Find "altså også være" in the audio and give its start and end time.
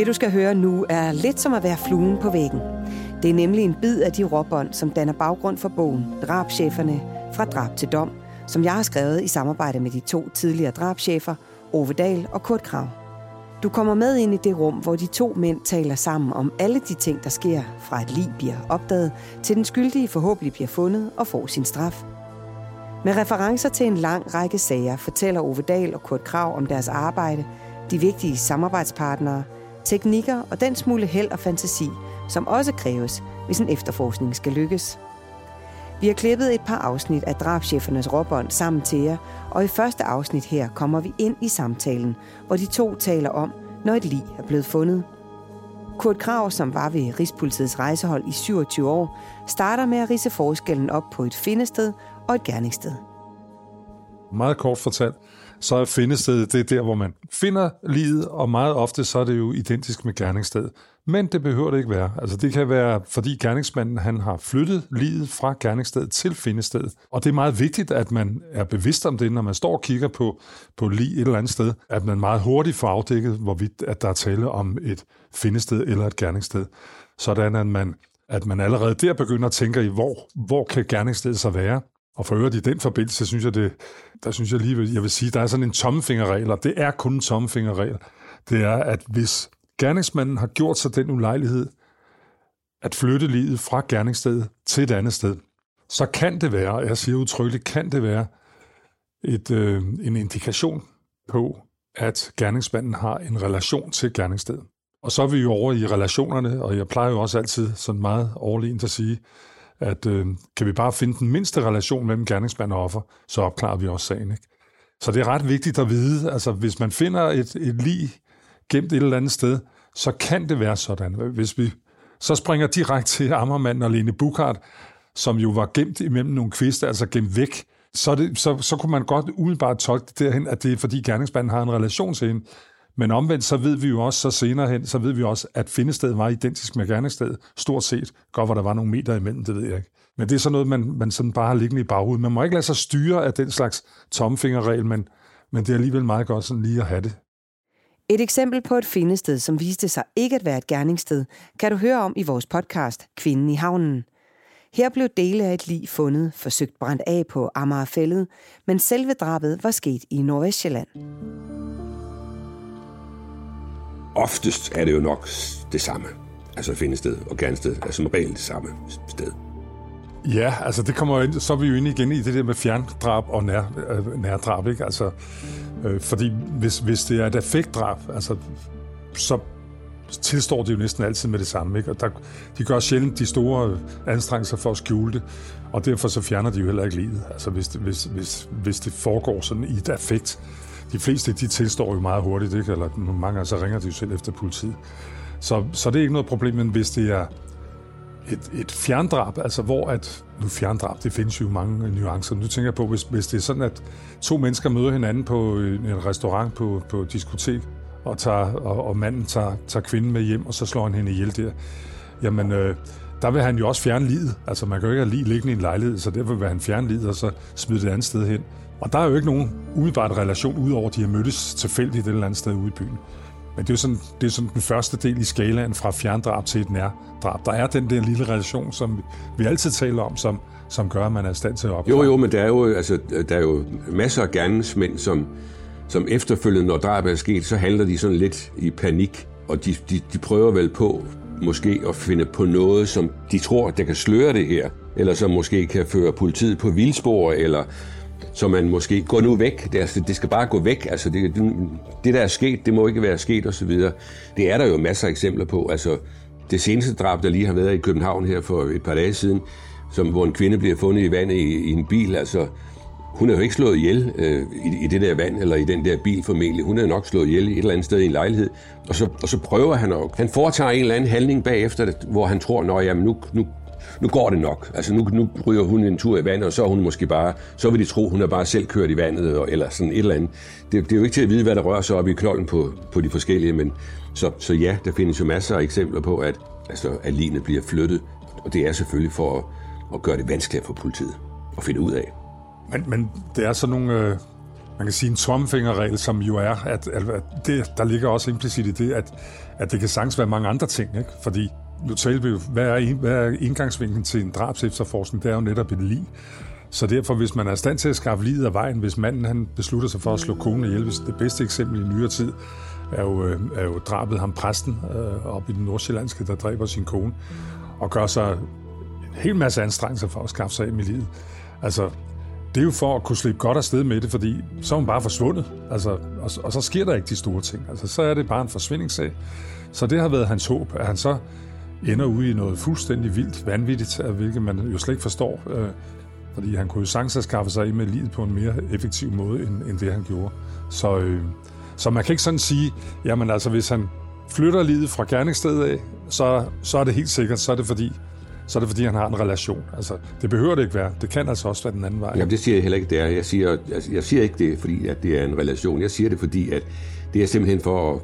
351.28-351.72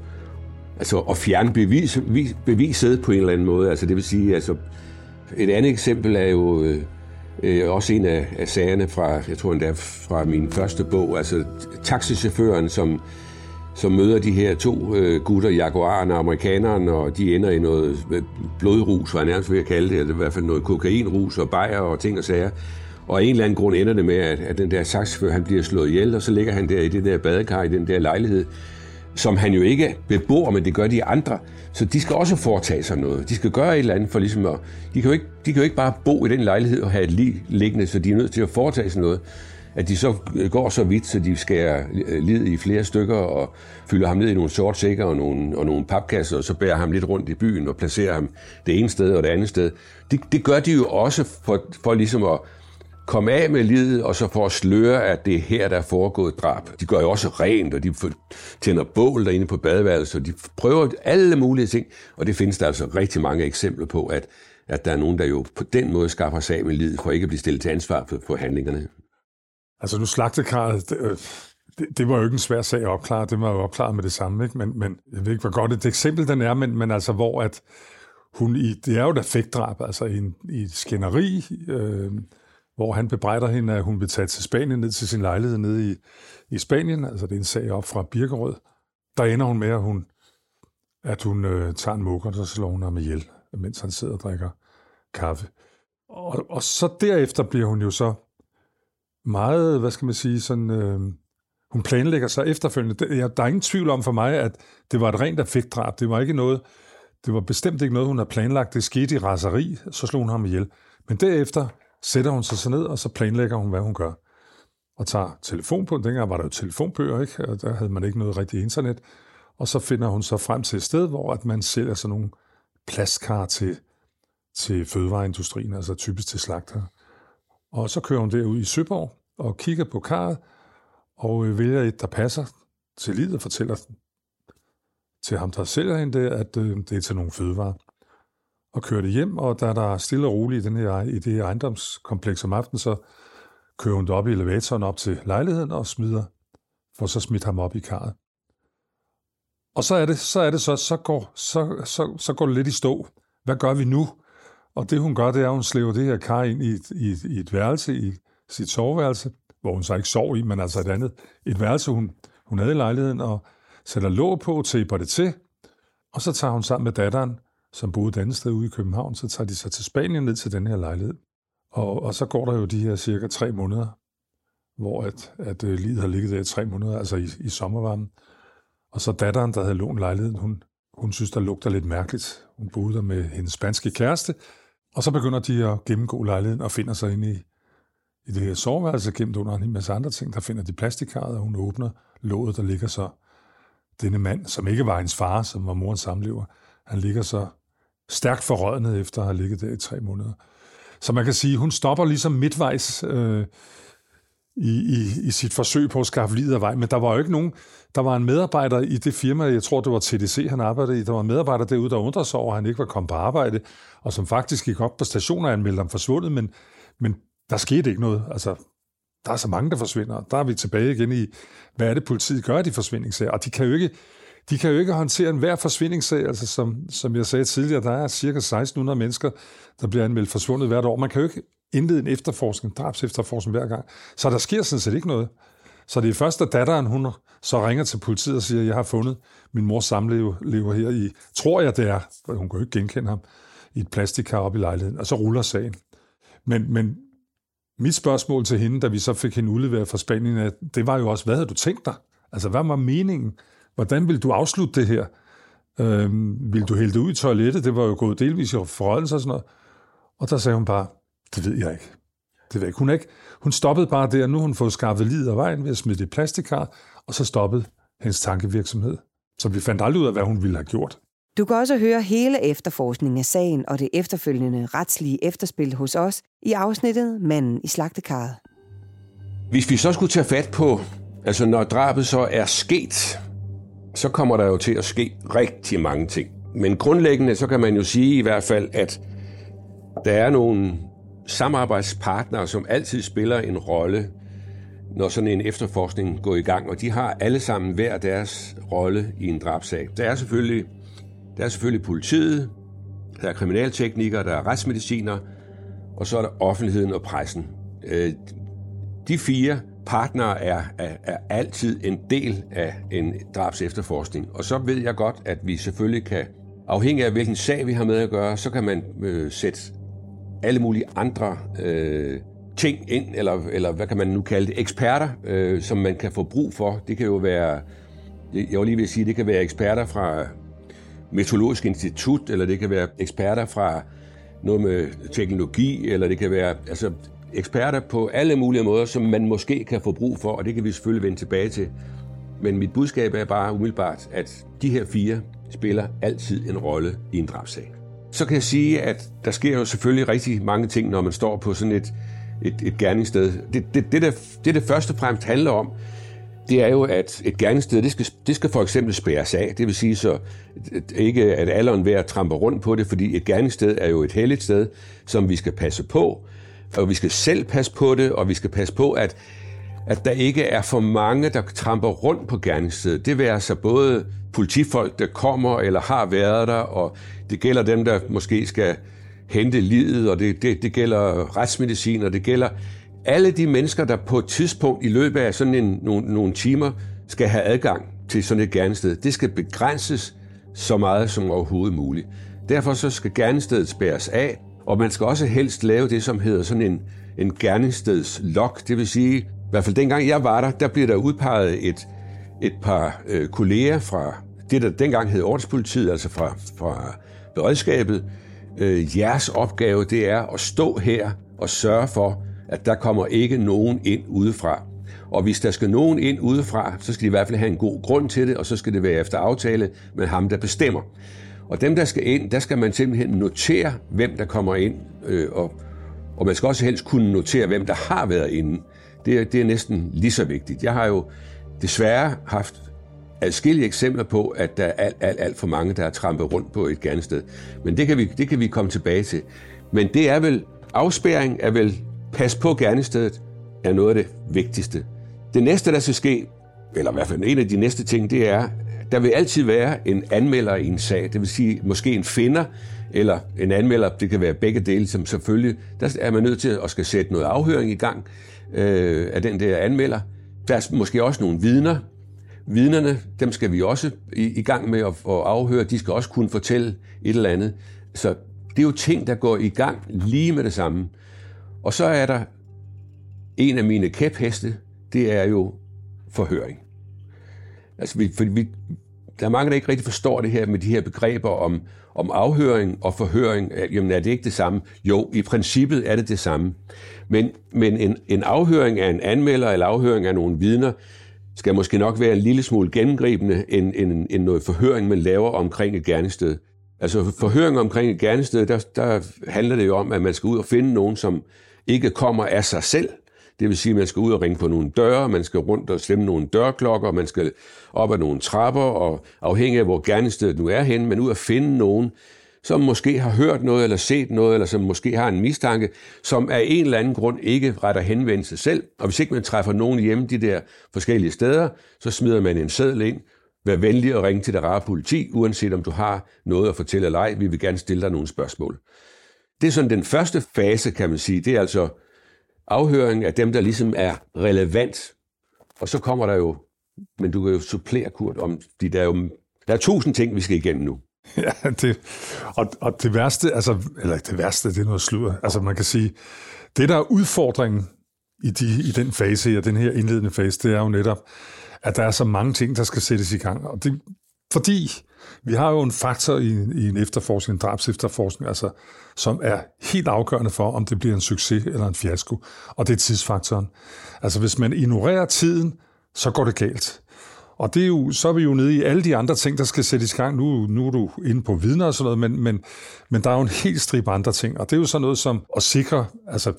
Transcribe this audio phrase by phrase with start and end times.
[0.79, 2.01] altså, at fjerne bevis,
[2.45, 3.71] beviset på en eller anden måde.
[3.71, 4.55] Altså, det vil sige, altså,
[5.37, 6.83] et andet eksempel er jo øh,
[7.43, 11.45] øh, også en af, af sagerne fra, jeg tror endda fra min første bog, altså
[11.83, 13.01] taxichaufføren, som
[13.77, 17.99] som møder de her to øh, gutter, jaguaren og amerikaneren, og de ender i noget
[18.11, 18.23] øh,
[18.59, 21.51] blodrus, var jeg nærmest ved at kalde det, eller i hvert fald noget kokainrus og
[21.51, 22.51] bajer og ting og sager.
[23.09, 25.45] Og af en eller anden grund ender det med, at, at den der taxichauffør, han
[25.45, 27.99] bliver slået ihjel, og så ligger han der i det der badekar, i den der
[27.99, 28.45] lejlighed,
[29.17, 31.39] som han jo ikke bebor, men det gør de andre.
[31.73, 33.29] Så de skal også foretage sig noget.
[33.29, 34.57] De skal gøre et eller andet for ligesom at...
[34.95, 37.05] De kan jo ikke, de kan jo ikke bare bo i den lejlighed og have
[37.05, 39.21] et liv liggende, så de er nødt til at foretage sig noget
[39.77, 43.15] at de så øh, går så vidt, så de skærer øh, lid i flere stykker
[43.15, 43.55] og
[43.91, 46.77] fylder ham ned i nogle sort sækker og nogle, og nogle papkasser, og så bærer
[46.77, 48.29] ham lidt rundt i byen og placerer ham
[48.67, 49.71] det ene sted og det andet sted.
[50.11, 52.39] Det, det gør de jo også for, for ligesom at
[53.07, 55.83] komme af med livet, og så for at sløre, at det er her, der er
[55.83, 56.63] foregået drab.
[56.81, 57.95] De gør jo også rent, og de
[58.61, 61.87] tænder bål derinde på badeværelset, og de prøver alle mulige ting,
[62.17, 64.27] og det findes der altså rigtig mange eksempler på, at,
[64.69, 67.11] at der er nogen, der jo på den måde skaffer sig af med livet, for
[67.11, 68.89] ikke at blive stillet til ansvar for, for handlingerne.
[69.81, 71.17] Altså nu slagtekarret, det, øh,
[71.79, 74.03] det, det var jo ikke en svær sag at opklare, det var jo opklaret med
[74.03, 74.59] det samme, ikke?
[74.59, 77.43] Men, men jeg ved ikke, hvor godt et eksempel den er, men, men altså hvor
[77.43, 77.63] at
[78.35, 82.13] hun i, det er jo et affektdrab, altså i, en, i et skænderi, øh,
[82.77, 85.93] hvor han bebrejder hende, at hun vil tage til Spanien, ned til sin lejlighed nede
[85.93, 85.97] i,
[86.51, 88.55] i Spanien, altså det er en sag op fra Birkerød.
[89.17, 90.07] Der ender hun med, at hun,
[91.05, 94.15] at hun øh, tager en mukker, og så slår hun ham ihjel, mens han sidder
[94.15, 94.51] og drikker
[95.15, 95.49] kaffe.
[96.09, 98.15] Og, og så derefter bliver hun jo så
[99.25, 101.01] meget, hvad skal man sige, sådan, øh,
[101.71, 102.95] hun planlægger sig efterfølgende.
[102.95, 104.57] Det, der er ingen tvivl om for mig, at
[104.91, 106.01] det var et rent affektdrab.
[106.01, 106.61] Det var ikke noget,
[107.27, 108.75] det var bestemt ikke noget, hun har planlagt.
[108.75, 110.71] Det skete i raseri, så slog hun ham ihjel.
[111.09, 111.69] Men derefter
[112.07, 114.13] sætter hun sig så ned, og så planlægger hun, hvad hun gør.
[114.97, 115.97] Og tager telefon på.
[115.97, 117.49] Dengang var der jo telefonbøger, ikke?
[117.49, 119.01] Og der havde man ikke noget rigtigt internet.
[119.59, 122.31] Og så finder hun så frem til et sted, hvor at man sælger sådan nogle
[122.87, 123.79] plastkar til,
[124.55, 126.83] til fødevareindustrien, altså typisk til slagter.
[127.73, 130.39] Og så kører hun derud i Søborg og kigger på karret,
[131.17, 132.45] og øh, vælger et, der passer
[132.99, 133.77] til livet, og fortæller
[135.25, 137.86] til ham, der sælger hende det, at øh, det er til nogle fødevarer.
[138.77, 141.19] Og kører det hjem, og da der er stille og roligt i, den her, i
[141.19, 142.97] det her ejendomskompleks om aftenen, så
[143.79, 146.25] kører hun op i elevatoren op til lejligheden og smider,
[146.99, 148.15] for så smidt ham op i karret.
[149.77, 152.55] Og så er det så, er det så, så, går, så, så, så går det
[152.55, 153.07] lidt i stå.
[153.45, 154.09] Hvad gør vi nu?
[154.75, 156.91] Og det hun gør, det er, at hun slæver det her kar ind i et,
[156.91, 158.13] i, et, i et værelse, i
[158.49, 161.13] sit soveværelse, hvor hun så ikke sov i, men altså et andet.
[161.47, 162.11] Et værelse, hun,
[162.47, 163.47] hun havde i lejligheden, og
[163.85, 165.35] sætter låg på, taper det til,
[166.13, 167.39] og så tager hun sammen med datteren,
[167.77, 170.37] som boede et andet sted ude i København, så tager de sig til Spanien ned
[170.37, 171.15] til den her lejlighed.
[171.73, 173.99] Og, og så går der jo de her cirka tre måneder,
[174.77, 178.11] hvor at, at øh, livet har ligget der i tre måneder, altså i, i sommervarmen.
[178.93, 180.63] Og så datteren, der havde lånt lejligheden, hun,
[180.99, 182.47] hun synes, der lugter lidt mærkeligt.
[182.59, 184.35] Hun boede der med hendes spanske kæreste,
[184.95, 187.35] og så begynder de at gennemgå lejligheden og finder sig ind i,
[188.27, 190.35] i det her soveværelse, gemt under en masse andre ting.
[190.35, 191.91] Der finder de plastikkarret, og hun åbner
[192.21, 193.09] låget, der ligger så
[194.01, 196.45] denne mand, som ikke var hendes far, som var morens samlever.
[196.87, 197.47] Han ligger så
[198.11, 200.33] stærkt forrødnet efter at have ligget der i tre måneder.
[201.01, 203.47] Så man kan sige, hun stopper ligesom midtvejs øh,
[204.57, 206.75] i, i, i sit forsøg på at skaffe livet af vej.
[206.75, 207.53] Men der var jo ikke nogen,
[207.95, 211.03] der var en medarbejder i det firma, jeg tror det var TDC, han arbejdede i,
[211.03, 213.15] der var en medarbejder derude, der undrede sig over, at han ikke var kommet på
[213.15, 213.61] arbejde,
[214.03, 216.51] og som faktisk gik op på stationen og anmeldte ham forsvundet, men,
[217.01, 217.17] men
[217.51, 218.23] der skete ikke noget.
[218.31, 218.55] Altså,
[219.27, 220.21] der er så mange, der forsvinder.
[220.31, 221.27] Der er vi tilbage igen i,
[221.77, 223.31] hvad er det, politiet gør, de forsvindingssager?
[223.31, 223.91] Og de kan jo ikke,
[224.51, 226.27] de kan jo ikke håndtere enhver forsvindingssag.
[226.27, 229.31] Altså, som, som jeg sagde tidligere, der er cirka 1600 mennesker,
[229.81, 230.97] der bliver anmeldt forsvundet hvert år.
[230.97, 233.85] Man kan jo ikke indlede en efterforskning, drabs efterforskning hver gang.
[234.17, 235.29] Så der sker sådan set ikke noget.
[235.87, 237.07] Så det er først, da datteren hun
[237.43, 239.17] så ringer til politiet og siger, jeg har fundet
[239.53, 243.09] min mors samlever her i, tror jeg det er, for hun kan jo ikke genkende
[243.09, 243.21] ham,
[243.75, 245.75] i et plastikkar op i lejligheden, og så ruller sagen.
[246.47, 246.97] Men, men
[247.79, 251.09] mit spørgsmål til hende, da vi så fik hende udleveret fra Spanien, det var jo
[251.09, 251.95] også, hvad havde du tænkt dig?
[252.33, 253.33] Altså, hvad var meningen?
[253.77, 255.05] Hvordan vil du afslutte det her?
[255.81, 257.65] Øhm, vil du hælde det ud i toilettet?
[257.65, 259.45] Det var jo gået delvis i forrøjelse og sådan noget.
[260.21, 260.87] Og der sagde hun bare,
[261.35, 261.91] det ved jeg ikke.
[262.53, 262.79] Det ved jeg ikke.
[262.79, 263.07] Hun, ikke.
[263.43, 266.11] hun stoppede bare der, nu hun fået skaffet livet af vejen ved at smide det
[266.11, 267.65] plastikkar, og så stoppede
[268.01, 268.97] hendes tankevirksomhed.
[269.39, 270.99] Så vi fandt aldrig ud af, hvad hun ville have gjort.
[271.39, 276.23] Du kan også høre hele efterforskningen af sagen og det efterfølgende retslige efterspil hos os
[276.43, 278.35] i afsnittet Manden i slagtekarret.
[279.51, 280.81] Hvis vi så skulle tage fat på,
[281.25, 283.21] altså når drabet så er sket,
[283.97, 286.29] så kommer der jo til at ske rigtig mange ting.
[286.55, 289.01] Men grundlæggende, så kan man jo sige i hvert fald, at
[290.05, 290.73] der er nogle
[291.27, 294.11] samarbejdspartnere, som altid spiller en rolle,
[294.97, 299.13] når sådan en efterforskning går i gang, og de har alle sammen hver deres rolle
[299.21, 299.89] i en drabsag.
[299.97, 300.65] Der er selvfølgelig,
[301.37, 302.51] der er selvfølgelig politiet,
[303.23, 305.19] der er kriminalteknikere, der er retsmediciner,
[305.97, 307.47] og så er der offentligheden og pressen.
[307.87, 308.13] Øh,
[309.09, 314.27] de fire partnere er, er, er altid en del af en drabs efterforskning.
[314.35, 316.25] Og så ved jeg godt, at vi selvfølgelig kan,
[316.69, 319.61] afhængig af hvilken sag vi har med at gøre, så kan man øh, sætte
[320.43, 322.21] alle mulige andre øh,
[322.57, 326.13] ting ind, eller, eller hvad kan man nu kalde det, eksperter, øh, som man kan
[326.13, 326.83] få brug for.
[326.89, 327.61] Det kan jo være,
[328.35, 330.27] jeg vil lige vil sige, det kan være eksperter fra
[331.13, 333.83] Meteorologisk Institut, eller det kan være eksperter fra
[334.43, 336.93] noget med teknologi, eller det kan være altså,
[337.35, 340.65] eksperter på alle mulige måder, som man måske kan få brug for, og det kan
[340.65, 341.69] vi selvfølgelig vende tilbage til.
[342.43, 347.19] Men mit budskab er bare umiddelbart, at de her fire spiller altid en rolle i
[347.19, 347.73] en drabsag.
[348.11, 351.37] Så kan jeg sige, at der sker jo selvfølgelig rigtig mange ting, når man står
[351.37, 351.93] på sådan et,
[352.43, 353.33] et, et gerningssted.
[353.53, 354.11] Det, det, det, der,
[354.45, 355.71] det, det første og fremmest handler om,
[356.49, 359.55] det er jo, at et gerningssted, det skal, det skal for eksempel spærres af.
[359.59, 360.19] Det vil sige så
[360.95, 364.13] ikke, at alderen ved at trampe rundt på det, fordi et gerningssted er jo et
[364.13, 364.67] helligt sted,
[365.07, 366.27] som vi skal passe på,
[366.77, 369.17] og vi skal selv passe på det, og vi skal passe på, at,
[369.87, 373.07] at der ikke er for mange, der tramper rundt på gerningsstedet.
[373.07, 376.97] Det vil altså både politifolk, der kommer eller har været der, og
[377.31, 378.77] det gælder dem, der måske skal
[379.31, 382.49] hente livet, og det, det, det gælder retsmedicin, og det gælder
[383.05, 386.71] alle de mennesker, der på et tidspunkt i løbet af sådan en, nogle, nogle timer
[387.09, 388.97] skal have adgang til sådan et gerningssted.
[388.97, 390.15] Det skal begrænses
[390.55, 392.07] så meget som overhovedet muligt.
[392.49, 396.43] Derfor så skal gerningsstedet spærres af, og man skal også helst lave det, som hedder
[396.43, 396.83] sådan en,
[397.19, 398.69] en gerningsstedslok.
[398.69, 401.89] Det vil sige, i hvert fald dengang jeg var der, der blev der udpeget et,
[402.43, 404.15] et par øh, kolleger fra
[404.51, 406.97] det, der dengang hed ordenspolitiet, altså fra, fra
[407.35, 408.05] beredskabet.
[408.59, 413.39] Øh, jeres opgave, det er at stå her og sørge for, at der kommer ikke
[413.39, 414.63] nogen ind udefra.
[415.11, 417.57] Og hvis der skal nogen ind udefra, så skal de i hvert fald have en
[417.57, 420.81] god grund til det, og så skal det være efter aftale med ham, der bestemmer.
[421.49, 424.75] Og dem, der skal ind, der skal man simpelthen notere, hvem der kommer ind,
[425.07, 425.53] øh, og,
[426.17, 428.61] og man skal også helst kunne notere, hvem der har været inde.
[429.07, 430.63] Det er, det er næsten lige så vigtigt.
[430.63, 431.05] Jeg har jo
[431.63, 432.63] desværre haft
[433.21, 436.53] adskillige eksempler på, at der er alt, alt, alt for mange, der er trampet rundt
[436.53, 437.23] på et gernested.
[437.65, 439.23] Men det kan, vi, det kan vi komme tilbage til.
[439.73, 441.79] Men det er vel, afspæring er vel,
[442.13, 443.21] pas på gernestedet,
[443.65, 444.85] er noget af det vigtigste.
[445.35, 446.27] Det næste, der skal ske,
[446.77, 448.49] eller i hvert fald en af de næste ting, det er,
[448.93, 452.45] der vil altid være en anmelder i en sag, det vil sige måske en finder,
[452.93, 456.59] eller en anmelder, det kan være begge dele, som selvfølgelig, der er man nødt til
[456.65, 458.05] at skal sætte noget afhøring i gang
[458.55, 460.01] øh, af den der anmelder.
[460.49, 461.79] Der er måske også nogle vidner.
[462.47, 465.65] Vidnerne, dem skal vi også i, i gang med at, at afhøre.
[465.65, 467.55] De skal også kunne fortælle et eller andet.
[467.95, 468.09] Så
[468.51, 470.89] det er jo ting, der går i gang lige med det samme.
[471.63, 472.21] Og så er der
[473.37, 474.57] en af mine kæpheste,
[474.93, 475.55] det er jo
[476.11, 476.59] forhøring.
[477.79, 478.49] Altså, vi, fordi vi,
[479.21, 481.61] der er mange, der ikke rigtig forstår det her med de her begreber om,
[481.95, 483.53] om afhøring og forhøring.
[483.73, 484.61] Jamen, er det ikke det samme?
[484.85, 486.55] Jo, i princippet er det det samme.
[487.09, 490.73] Men, men en, en afhøring af en anmelder eller afhøring af nogle vidner
[491.37, 495.31] skal måske nok være en lille smule gennemgribende end, end, end noget forhøring, man laver
[495.31, 496.37] omkring et gerningssted.
[496.81, 500.39] Altså forhøring omkring et gerningssted, der, der handler det jo om, at man skal ud
[500.39, 501.23] og finde nogen, som
[501.67, 502.89] ikke kommer af sig selv,
[503.41, 505.71] det vil sige, at man skal ud og ringe på nogle døre, man skal rundt
[505.71, 507.33] og slemme nogle dørklokker, man skal
[507.73, 511.17] op ad nogle trapper, og afhængig af, hvor gerningsstedet nu er hen, men ud og
[511.17, 511.91] finde nogen,
[512.47, 515.69] som måske har hørt noget eller set noget, eller som måske har en mistanke,
[516.03, 518.63] som af en eller anden grund ikke retter henvendelse selv.
[518.79, 520.41] Og hvis ikke man træffer nogen hjemme de der
[520.73, 521.49] forskellige steder,
[521.81, 523.01] så smider man en seddel ind.
[523.47, 526.87] Vær venlig at ringe til det rare politi, uanset om du har noget at fortælle
[526.87, 527.15] eller ej.
[527.15, 528.59] Vi vil gerne stille dig nogle spørgsmål.
[529.41, 531.21] Det er sådan den første fase, kan man sige.
[531.21, 531.69] Det er altså
[532.49, 534.93] afhøring af dem, der ligesom er relevant
[535.61, 536.37] Og så kommer der jo,
[536.99, 539.11] men du kan jo supplere, Kurt, om de der er jo,
[539.49, 540.81] der er tusind ting, vi skal igennem nu.
[541.17, 541.81] Ja, det,
[542.37, 545.15] og, og det værste, altså, eller det værste, det er noget sludder.
[545.23, 545.95] Altså man kan sige,
[546.57, 547.69] det der er udfordringen
[548.25, 551.09] i, de, i den fase her, den her indledende fase, det er jo netop,
[551.63, 553.47] at der er så mange ting, der skal sættes i gang.
[553.47, 553.81] Og det,
[554.33, 554.83] fordi
[555.25, 558.51] vi har jo en faktor i, i en efterforskning, en drabs efterforskning, altså,
[558.97, 562.73] som er helt afgørende for, om det bliver en succes eller en fiasko, og det
[562.73, 563.49] er tidsfaktoren.
[564.03, 565.55] Altså hvis man ignorerer tiden,
[565.95, 566.83] så går det galt.
[567.39, 569.45] Og det er jo, så er vi jo nede i alle de andre ting, der
[569.45, 570.17] skal sættes i gang.
[570.17, 572.41] Nu, nu er du inde på vidner og sådan noget, men, men,
[572.91, 574.41] men der er jo en helt stribe andre ting.
[574.41, 576.33] Og det er jo sådan noget som at sikre, altså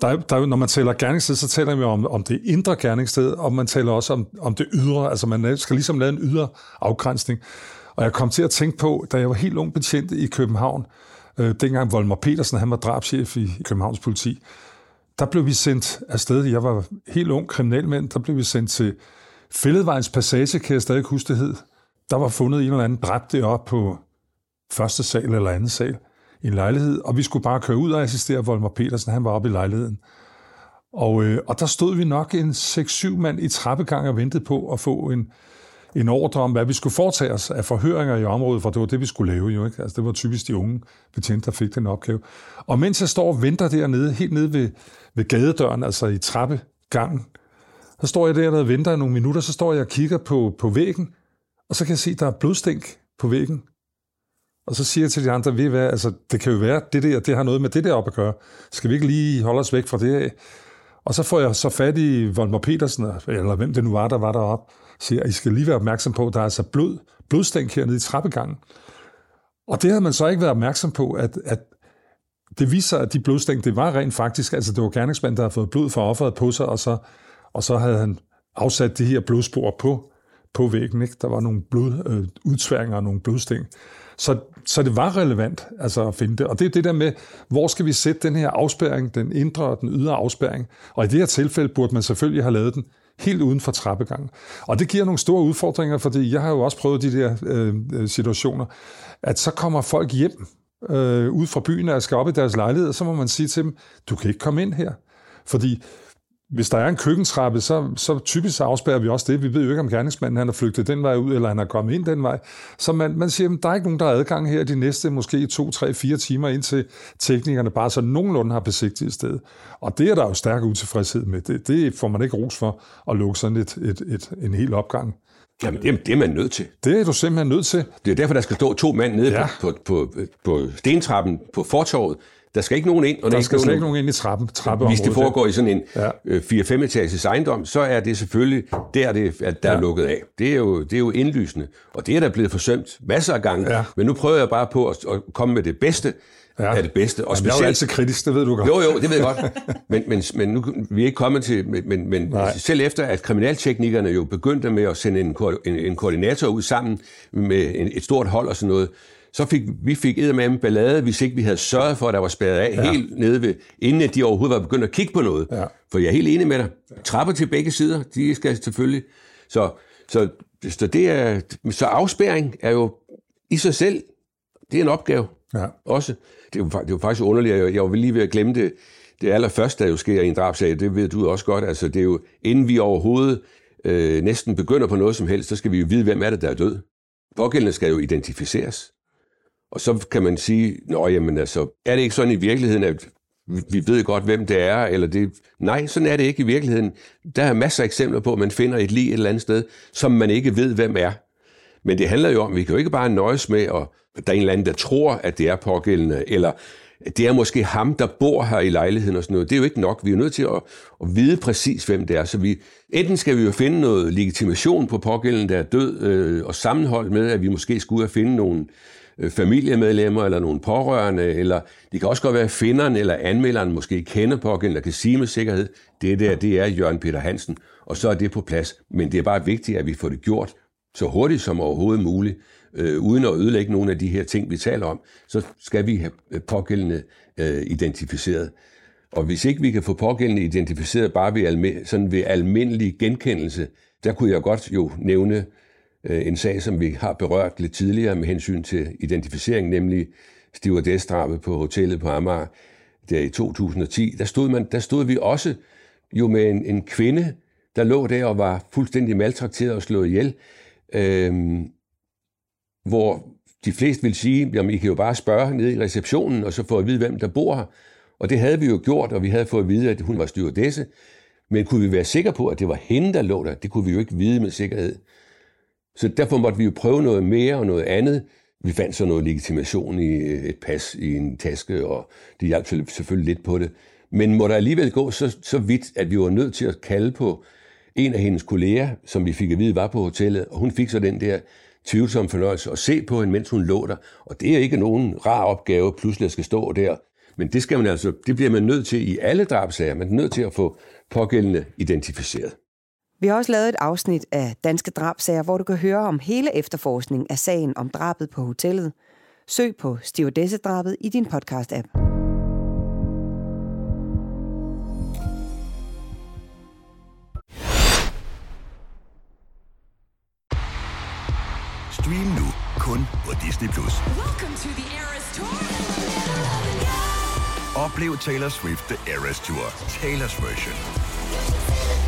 [0.00, 3.52] der, der, når man taler gerningssted, så taler vi om, om det indre gerningssted, og
[3.52, 5.10] man taler også om, om det ydre.
[5.10, 6.48] Altså man skal ligesom lave en ydre
[6.80, 7.40] afgrænsning.
[7.96, 10.86] Og jeg kom til at tænke på, da jeg var helt ung betjent i København,
[11.38, 14.42] øh, dengang Volmer Petersen, han var drabschef i Københavns politi,
[15.18, 16.44] der blev vi sendt afsted.
[16.44, 18.08] Jeg var helt ung kriminalmand.
[18.08, 18.94] Der blev vi sendt til
[19.50, 21.54] Fælledvejens Passage, kan jeg stadig huske, det hed.
[22.10, 23.98] Der var fundet en eller anden dræbt deroppe på
[24.72, 25.98] første sal eller anden sal
[26.42, 29.48] en lejlighed, og vi skulle bare køre ud og assistere Volmer Petersen, han var oppe
[29.48, 29.98] i lejligheden.
[30.92, 34.72] Og, øh, og der stod vi nok en 6-7 mand i trappegang og ventede på
[34.72, 35.32] at få en,
[35.96, 38.86] en ordre om, hvad vi skulle foretage os af forhøringer i området, for det var
[38.86, 39.64] det, vi skulle lave jo.
[39.64, 39.82] Ikke?
[39.82, 40.80] Altså, det var typisk de unge
[41.14, 42.20] betjente, der fik den opgave.
[42.56, 44.70] Og mens jeg står og venter dernede, helt nede ved,
[45.14, 47.26] ved gadedøren, altså i trappegangen,
[48.00, 50.54] så står jeg der og venter i nogle minutter, så står jeg og kigger på,
[50.58, 51.08] på væggen,
[51.68, 53.62] og så kan jeg se, at der er blodstænk på væggen.
[54.68, 57.02] Og så siger jeg til de andre, ved hvad, altså, det kan jo være, det
[57.02, 58.32] der, det har noget med det der op at gøre.
[58.72, 60.32] Skal vi ikke lige holde os væk fra det af?
[61.04, 64.18] Og så får jeg så fat i Volmer Petersen, eller hvem det nu var, der
[64.18, 66.98] var deroppe, siger, at I skal lige være opmærksom på, at der er altså blod,
[67.28, 68.56] blodstænk hernede i trappegangen.
[69.68, 71.58] Og det havde man så ikke været opmærksom på, at, at
[72.58, 75.54] det viser, at de blodstænk, det var rent faktisk, altså det var gerningsmanden, der havde
[75.54, 76.96] fået blod fra offeret på sig, og så,
[77.52, 78.18] og så havde han
[78.56, 80.12] afsat de her blodspor på,
[80.58, 81.02] på væggen.
[81.02, 81.14] Ikke?
[81.22, 83.66] Der var nogle blod, øh, og nogle blodsting.
[84.16, 86.46] Så, så det var relevant altså at finde det.
[86.46, 87.12] Og det er det der med,
[87.48, 90.66] hvor skal vi sætte den her afspærring, den indre og den ydre afspærring.
[90.94, 92.84] Og i det her tilfælde burde man selvfølgelig have lavet den
[93.18, 94.30] helt uden for trappegangen.
[94.62, 97.74] Og det giver nogle store udfordringer, fordi jeg har jo også prøvet de der øh,
[97.92, 98.66] øh situationer,
[99.22, 100.46] at så kommer folk hjem
[100.90, 103.48] øh, ud fra byen og skal op i deres lejlighed, og så må man sige
[103.48, 103.76] til dem,
[104.08, 104.92] du kan ikke komme ind her.
[105.46, 105.82] Fordi
[106.50, 109.42] hvis der er en køkkentrappe, så, så typisk afspærrer vi også det.
[109.42, 111.64] Vi ved jo ikke, om gerningsmanden han har flygtet den vej ud, eller han er
[111.64, 112.38] kommet ind den vej.
[112.78, 115.10] Så man, man siger, at der er ikke nogen, der har adgang her de næste
[115.10, 116.84] måske to, tre, fire timer, indtil
[117.18, 119.38] teknikerne bare så nogenlunde har besigtiget sted.
[119.80, 121.40] Og det er der jo stærk utilfredshed med.
[121.40, 122.80] Det, det får man ikke ros for
[123.10, 125.14] at lukke sådan et, et, et, en hel opgang.
[125.62, 126.66] Jamen, det, det er man nødt til.
[126.84, 127.84] Det er du simpelthen nødt til.
[128.04, 129.46] Det er derfor, der skal stå to mænd nede ja.
[129.60, 132.16] på, på, på, på stentrappen på fortorvet,
[132.58, 133.22] der skal ikke nogen ind.
[133.22, 134.48] Og der, der skal slet ikke nogen ind i trappen,
[134.88, 136.08] Hvis det foregår i sådan en ja.
[136.08, 139.76] 4-5 øh, etages ejendom, så er det selvfølgelig der, det, at der ja.
[139.76, 140.22] er lukket af.
[140.38, 141.66] Det er, jo, det er jo indlysende.
[141.94, 143.76] Og det er der blevet forsømt masser af gange.
[143.76, 143.84] Ja.
[143.96, 146.12] Men nu prøver jeg bare på at, at komme med det bedste
[146.58, 146.76] ja.
[146.76, 147.28] af det bedste.
[147.28, 148.68] Og specielt, jeg er jo altid kritisk, det ved du godt.
[148.68, 149.52] Jo, jo, det ved jeg godt.
[149.90, 151.68] Men, men, men nu vi er ikke kommet til...
[151.68, 156.46] Men, men selv efter, at kriminalteknikerne jo begyndte med at sende en, en, en koordinator
[156.46, 157.00] ud sammen
[157.32, 158.88] med en, et stort hold og sådan noget,
[159.32, 162.20] så fik vi fik med en ballade, hvis ikke vi havde sørget for, at der
[162.20, 162.92] var spærret af ja.
[162.92, 165.46] helt nede ved, inden de overhovedet var begyndt at kigge på noget.
[165.50, 165.64] Ja.
[165.92, 166.68] For jeg er helt enig med dig.
[167.04, 169.02] Trapper til begge sider, de skal selvfølgelig...
[169.48, 169.70] Så,
[170.08, 170.28] så,
[170.68, 172.94] så, det er, så afspæring er jo
[173.50, 174.02] i sig selv,
[174.72, 175.66] det er en opgave ja.
[175.84, 176.14] også.
[176.52, 178.72] Det er, jo, det jo faktisk underligt, jeg, jeg var lige ved at glemme det,
[179.20, 182.00] det allerførste, der jo sker i en drabsag, det ved du også godt, altså det
[182.00, 183.40] er jo, inden vi overhovedet
[183.84, 186.42] øh, næsten begynder på noget som helst, så skal vi jo vide, hvem er det,
[186.42, 186.78] der er død.
[187.36, 188.92] Pågældende skal jo identificeres.
[189.72, 193.08] Og så kan man sige, nå jamen altså, er det ikke sådan i virkeligheden, at
[193.70, 195.30] vi ved godt, hvem det er, eller det...
[195.60, 196.92] Nej, sådan er det ikke i virkeligheden.
[197.36, 199.64] Der er masser af eksempler på, at man finder et lige et eller andet sted,
[199.92, 201.12] som man ikke ved, hvem er.
[201.84, 204.32] Men det handler jo om, at vi kan jo ikke bare nøjes med, at der
[204.32, 206.52] er en eller anden, der tror, at det er pågældende, eller
[207.16, 209.50] det er måske ham, der bor her i lejligheden og sådan noget.
[209.50, 210.00] Det er jo ikke nok.
[210.04, 210.62] Vi er nødt til at,
[211.00, 212.24] at vide præcis, hvem det er.
[212.24, 216.46] Så vi, enten skal vi jo finde noget legitimation på pågældende, der er død, øh,
[216.46, 218.66] og sammenholdt med, at vi måske skulle have finde nogle
[219.18, 221.60] Øh, familiemedlemmer eller nogle pårørende, eller
[221.92, 225.18] det kan også godt være, at finderen eller anmelderen måske kender pågældende og kan sige
[225.18, 225.68] med sikkerhed,
[226.00, 228.74] det der, det er Jørgen Peter Hansen, og så er det på plads.
[228.90, 230.54] Men det er bare vigtigt, at vi får det gjort
[230.94, 232.38] så hurtigt som overhovedet muligt,
[232.74, 235.96] øh, uden at ødelægge nogle af de her ting, vi taler om, så skal vi
[235.96, 237.02] have øh, pågældende
[237.40, 238.50] øh, identificeret.
[239.12, 243.68] Og hvis ikke vi kan få pågældende identificeret bare ved, alme, sådan ved almindelig genkendelse,
[244.04, 245.46] der kunne jeg godt jo nævne
[246.08, 250.06] Øh, en sag, som vi har berørt lidt tidligere med hensyn til identificering, nemlig
[250.54, 252.46] stewardessdrabet på hotellet på Amager,
[253.10, 254.14] der i 2010.
[254.18, 255.54] Der stod, man, der stod vi også
[256.12, 257.34] jo med en, en kvinde,
[257.76, 260.34] der lå der og var fuldstændig maltrakteret og slået ihjel.
[260.92, 261.70] Øhm,
[262.84, 263.28] hvor
[263.64, 266.62] de fleste vil sige, jamen I kan jo bare spørge nede i receptionen, og så
[266.66, 267.64] få at vide, hvem der bor her.
[268.18, 270.26] Og det havde vi jo gjort, og vi havde fået at vide, at hun var
[270.26, 270.86] stewardesse.
[271.50, 273.54] Men kunne vi være sikre på, at det var hende, der lå der?
[273.54, 274.96] Det kunne vi jo ikke vide med sikkerhed.
[275.98, 278.24] Så derfor måtte vi jo prøve noget mere og noget andet.
[278.64, 282.90] Vi fandt så noget legitimation i øh, et pas i en taske, og det hjalp
[282.90, 283.70] selvfølgelig lidt på det.
[284.10, 287.12] Men må der alligevel gå så, så vidt, at vi var nødt til at kalde
[287.12, 287.44] på
[287.96, 290.88] en af hendes kolleger, som vi fik at vide var på hotellet, og hun fik
[290.88, 291.38] så den der
[291.84, 293.96] tvivlsom fornøjelse at se på hende, mens hun lå der.
[294.26, 296.96] Og det er ikke nogen rar opgave, pludselig at skal stå der.
[297.36, 299.94] Men det, skal man altså, det bliver man nødt til i alle drabsager.
[299.94, 300.78] Man er nødt til at få
[301.10, 302.54] pågældende identificeret.
[303.20, 306.56] Vi har også lavet et afsnit af Danske Drabsager, hvor du kan høre om hele
[306.56, 308.92] efterforskning af sagen om drabet på hotellet.
[309.48, 311.88] Søg på Stewardesse-drabet i din podcast-app.
[321.98, 322.46] Stream nu
[322.78, 323.68] kun på Disney+.
[323.68, 323.94] Plus.
[327.76, 329.66] Oplev Taylor Swift The Eras Tour,
[330.00, 332.07] Taylor's version.